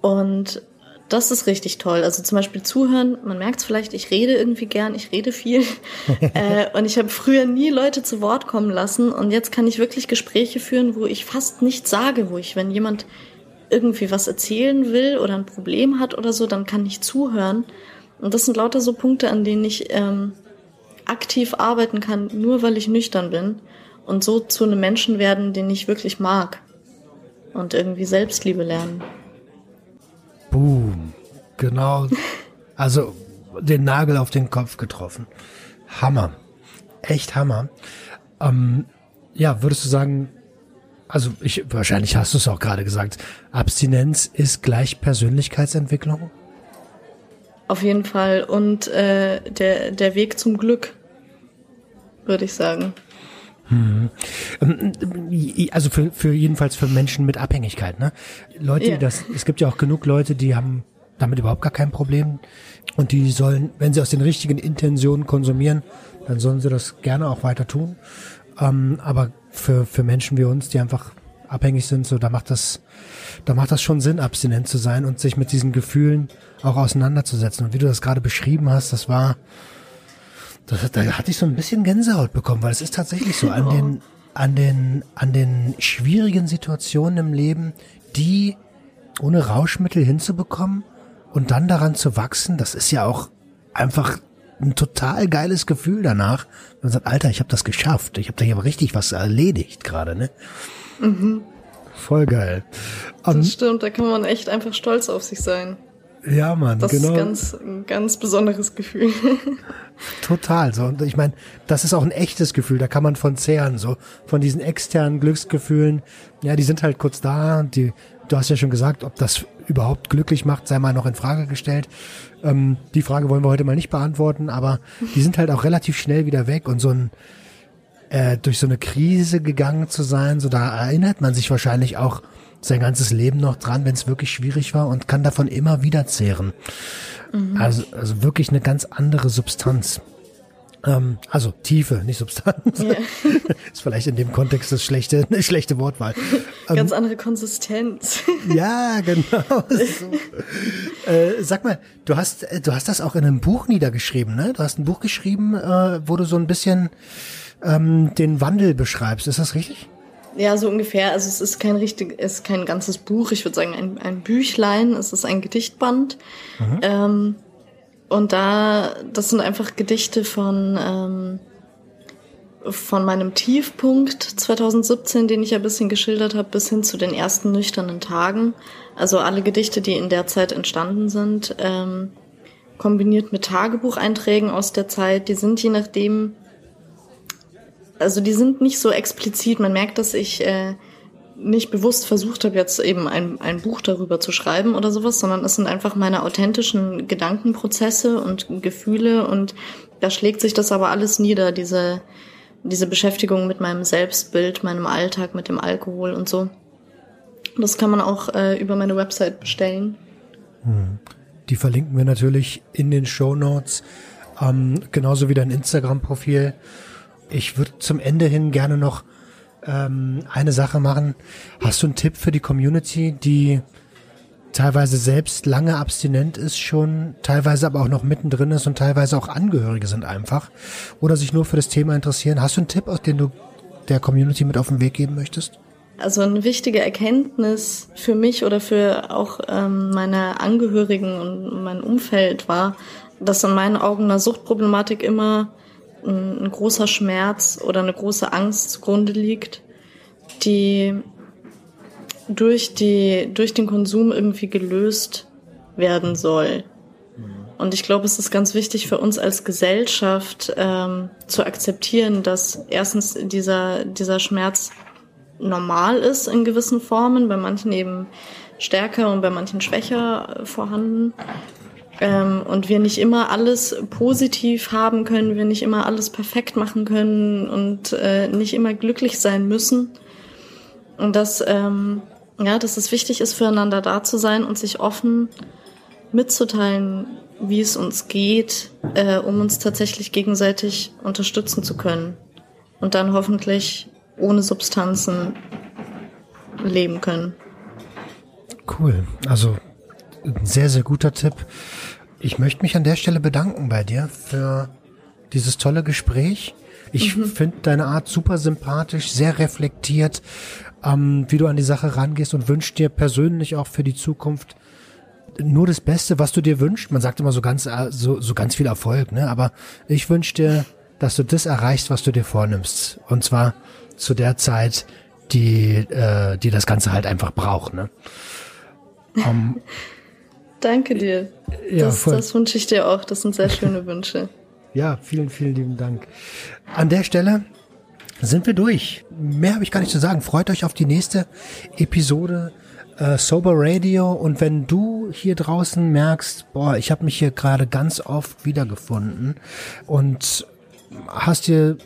[0.00, 0.62] Und
[1.08, 2.02] das ist richtig toll.
[2.02, 5.62] Also zum Beispiel zuhören, man merkt es vielleicht, ich rede irgendwie gern, ich rede viel.
[6.34, 9.12] äh, und ich habe früher nie Leute zu Wort kommen lassen.
[9.12, 12.70] Und jetzt kann ich wirklich Gespräche führen, wo ich fast nichts sage, wo ich, wenn
[12.70, 13.06] jemand
[13.70, 17.64] irgendwie was erzählen will oder ein Problem hat oder so, dann kann ich zuhören.
[18.20, 20.32] Und das sind lauter so Punkte, an denen ich ähm,
[21.04, 23.56] aktiv arbeiten kann, nur weil ich nüchtern bin
[24.06, 26.60] und so zu einem Menschen werden, den ich wirklich mag
[27.52, 29.02] und irgendwie Selbstliebe lernen.
[30.56, 31.12] Boom.
[31.58, 32.06] Genau.
[32.76, 33.14] Also
[33.60, 35.26] den Nagel auf den Kopf getroffen.
[36.00, 36.34] Hammer.
[37.02, 37.68] Echt Hammer.
[38.40, 38.86] Ähm,
[39.34, 40.30] ja, würdest du sagen,
[41.08, 43.18] also ich, wahrscheinlich hast du es auch gerade gesagt,
[43.52, 46.30] Abstinenz ist gleich Persönlichkeitsentwicklung?
[47.68, 48.42] Auf jeden Fall.
[48.42, 50.94] Und äh, der, der Weg zum Glück,
[52.24, 52.94] würde ich sagen.
[53.68, 54.10] Hm.
[55.72, 58.12] Also für, für jedenfalls für Menschen mit Abhängigkeit, ne?
[58.58, 58.96] Leute, ja.
[58.96, 60.84] das, es gibt ja auch genug Leute, die haben
[61.18, 62.38] damit überhaupt gar kein Problem.
[62.96, 65.82] Und die sollen, wenn sie aus den richtigen Intentionen konsumieren,
[66.26, 67.96] dann sollen sie das gerne auch weiter tun.
[68.58, 71.12] Ähm, aber für, für Menschen wie uns, die einfach
[71.48, 72.80] abhängig sind, so da macht das,
[73.44, 76.28] da macht das schon Sinn, abstinent zu sein und sich mit diesen Gefühlen
[76.62, 77.66] auch auseinanderzusetzen.
[77.66, 79.36] Und wie du das gerade beschrieben hast, das war,
[80.66, 83.68] das, da hatte ich so ein bisschen Gänsehaut bekommen, weil es ist tatsächlich so an
[83.70, 84.02] den,
[84.34, 87.72] an den, an den schwierigen Situationen im Leben,
[88.16, 88.56] die
[89.20, 90.84] ohne Rauschmittel hinzubekommen
[91.32, 93.30] und dann daran zu wachsen, das ist ja auch
[93.72, 94.18] einfach
[94.60, 96.46] ein total geiles Gefühl danach.
[96.82, 98.18] Man sagt, Alter, ich habe das geschafft.
[98.18, 100.30] Ich habe da hier aber richtig was erledigt gerade, ne?
[100.98, 101.42] Mhm.
[101.94, 102.64] Voll geil.
[103.22, 105.76] Das um, stimmt, da kann man echt einfach stolz auf sich sein.
[106.28, 107.14] Ja, Mann, das genau.
[107.14, 109.10] Das ist ganz, ein ganz besonderes Gefühl.
[110.22, 110.74] Total.
[110.74, 111.32] So, und ich meine,
[111.66, 112.78] das ist auch ein echtes Gefühl.
[112.78, 113.96] Da kann man von zehren, so
[114.26, 116.02] von diesen externen Glücksgefühlen.
[116.42, 117.62] Ja, die sind halt kurz da.
[117.62, 117.92] Die,
[118.28, 121.46] du hast ja schon gesagt, ob das überhaupt glücklich macht, sei mal noch in Frage
[121.46, 121.88] gestellt.
[122.42, 124.80] Ähm, die Frage wollen wir heute mal nicht beantworten, aber
[125.14, 127.10] die sind halt auch relativ schnell wieder weg und so ein
[128.08, 132.22] äh, durch so eine Krise gegangen zu sein, so da erinnert man sich wahrscheinlich auch
[132.66, 136.06] sein ganzes Leben noch dran, wenn es wirklich schwierig war und kann davon immer wieder
[136.06, 136.52] zehren.
[137.32, 137.56] Mhm.
[137.56, 140.00] Also, also wirklich eine ganz andere Substanz.
[140.86, 142.80] Ähm, also Tiefe, nicht Substanz.
[142.80, 142.96] Yeah.
[143.72, 146.14] ist vielleicht in dem Kontext das schlechte, eine schlechte Wortwahl.
[146.68, 148.20] Ganz ähm, andere Konsistenz.
[148.54, 149.64] ja, genau.
[149.68, 151.10] So.
[151.10, 154.52] Äh, sag mal, du hast, äh, du hast das auch in einem Buch niedergeschrieben, ne?
[154.52, 156.90] Du hast ein Buch geschrieben, äh, wo du so ein bisschen
[157.62, 159.26] ähm, den Wandel beschreibst.
[159.26, 159.88] Ist das richtig?
[160.36, 161.12] Ja, so ungefähr.
[161.12, 163.32] Also es ist kein richtig, es ist kein ganzes Buch.
[163.32, 164.92] Ich würde sagen ein, ein Büchlein.
[164.92, 166.18] Es ist ein Gedichtband.
[166.58, 166.78] Mhm.
[166.82, 167.34] Ähm,
[168.08, 171.40] und da, das sind einfach Gedichte von ähm,
[172.70, 177.14] von meinem Tiefpunkt 2017, den ich ja ein bisschen geschildert habe, bis hin zu den
[177.14, 178.54] ersten nüchternen Tagen.
[178.96, 182.10] Also alle Gedichte, die in der Zeit entstanden sind, ähm,
[182.78, 186.34] kombiniert mit Tagebucheinträgen aus der Zeit, die sind je nachdem
[187.98, 189.60] also die sind nicht so explizit.
[189.60, 190.74] Man merkt, dass ich äh,
[191.36, 195.44] nicht bewusst versucht habe, jetzt eben ein, ein Buch darüber zu schreiben oder sowas, sondern
[195.44, 199.54] es sind einfach meine authentischen Gedankenprozesse und Gefühle und
[200.00, 202.00] da schlägt sich das aber alles nieder, diese,
[202.62, 206.48] diese Beschäftigung mit meinem Selbstbild, meinem Alltag, mit dem Alkohol und so.
[207.58, 209.96] Das kann man auch äh, über meine Website bestellen.
[210.62, 210.98] Hm.
[211.48, 213.82] Die verlinken wir natürlich in den Show Notes,
[214.40, 216.54] ähm, genauso wie dein Instagram-Profil.
[217.28, 219.04] Ich würde zum Ende hin gerne noch
[219.66, 221.14] ähm, eine Sache machen.
[221.60, 223.62] Hast du einen Tipp für die Community, die
[224.52, 229.28] teilweise selbst lange abstinent ist schon, teilweise aber auch noch mittendrin ist und teilweise auch
[229.28, 230.50] Angehörige sind einfach
[231.00, 232.40] oder sich nur für das Thema interessieren.
[232.40, 233.30] Hast du einen Tipp, aus den du
[233.88, 235.58] der Community mit auf den Weg geben möchtest?
[235.98, 242.48] Also eine wichtige Erkenntnis für mich oder für auch ähm, meine Angehörigen und mein Umfeld
[242.48, 242.76] war,
[243.20, 245.54] dass in meinen Augen eine Suchtproblematik immer
[246.06, 249.62] ein, ein großer Schmerz oder eine große Angst zugrunde liegt,
[250.42, 250.94] die
[252.28, 255.28] durch die, durch den Konsum irgendwie gelöst
[255.76, 256.64] werden soll.
[257.58, 262.66] Und ich glaube, es ist ganz wichtig für uns als Gesellschaft ähm, zu akzeptieren, dass
[262.68, 264.70] erstens dieser, dieser Schmerz
[265.38, 268.06] normal ist in gewissen Formen, bei manchen eben
[268.58, 271.14] stärker und bei manchen schwächer vorhanden
[272.00, 276.84] ähm, und wir nicht immer alles positiv haben können, wir nicht immer alles perfekt machen
[276.84, 279.90] können und äh, nicht immer glücklich sein müssen.
[280.98, 282.02] Und dass ähm,
[282.38, 285.28] ja, dass es wichtig ist, füreinander da zu sein und sich offen
[286.12, 287.06] mitzuteilen,
[287.40, 292.16] wie es uns geht, äh, um uns tatsächlich gegenseitig unterstützen zu können.
[292.80, 293.88] Und dann hoffentlich
[294.18, 295.34] ohne Substanzen
[296.62, 297.34] leben können.
[298.78, 299.06] Cool.
[299.28, 299.56] Also
[300.26, 301.34] ein sehr, sehr guter Tipp.
[302.20, 304.68] Ich möchte mich an der Stelle bedanken bei dir für
[305.32, 306.54] dieses tolle Gespräch.
[306.92, 307.26] Ich mhm.
[307.26, 310.22] finde deine Art super sympathisch, sehr reflektiert,
[310.84, 314.56] ähm, wie du an die Sache rangehst und wünsche dir persönlich auch für die Zukunft
[315.38, 316.90] nur das Beste, was du dir wünschst.
[316.90, 319.28] Man sagt immer so ganz, äh, so, so ganz viel Erfolg, ne?
[319.28, 319.52] Aber
[319.88, 320.64] ich wünsche dir,
[320.98, 323.00] dass du das erreichst, was du dir vornimmst.
[323.08, 323.54] Und zwar
[323.96, 324.86] zu der Zeit,
[325.32, 327.90] die, äh, die das Ganze halt einfach braucht, ne?
[329.14, 329.60] Um,
[330.60, 331.28] Danke dir.
[331.70, 333.04] Ja, das, das wünsche ich dir auch.
[333.04, 334.28] Das sind sehr schöne Wünsche.
[334.74, 336.06] Ja, vielen, vielen lieben Dank.
[336.66, 337.46] An der Stelle
[338.20, 339.06] sind wir durch.
[339.18, 340.20] Mehr habe ich gar nicht zu sagen.
[340.20, 341.26] Freut euch auf die nächste
[341.78, 342.52] Episode
[342.98, 344.12] äh, Sober Radio.
[344.12, 349.36] Und wenn du hier draußen merkst, boah, ich habe mich hier gerade ganz oft wiedergefunden
[349.86, 350.46] und
[351.08, 351.78] hast dir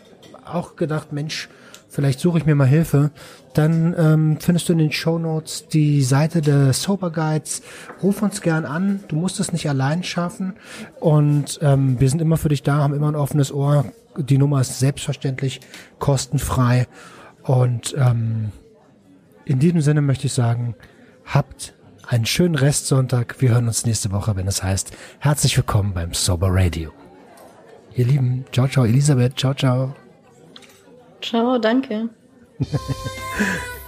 [0.45, 1.49] auch gedacht, Mensch,
[1.91, 3.11] vielleicht suche ich mir mal Hilfe,
[3.53, 7.63] dann ähm, findest du in den Show Notes die Seite der Sober Guides.
[8.03, 9.01] Ruf uns gern an.
[9.09, 10.55] Du musst es nicht allein schaffen.
[11.01, 13.85] Und ähm, wir sind immer für dich da, haben immer ein offenes Ohr.
[14.17, 15.61] Die Nummer ist selbstverständlich
[15.99, 16.87] kostenfrei.
[17.43, 18.53] Und ähm,
[19.45, 20.77] in diesem Sinne möchte ich sagen,
[21.25, 21.75] habt
[22.07, 23.41] einen schönen Restsonntag.
[23.41, 26.93] Wir hören uns nächste Woche, wenn es heißt, herzlich willkommen beim Sober Radio.
[27.95, 30.00] Ihr Lieben, ciao, ciao, Elisabeth, ciao, ciao.
[31.21, 32.09] Ciao, danke.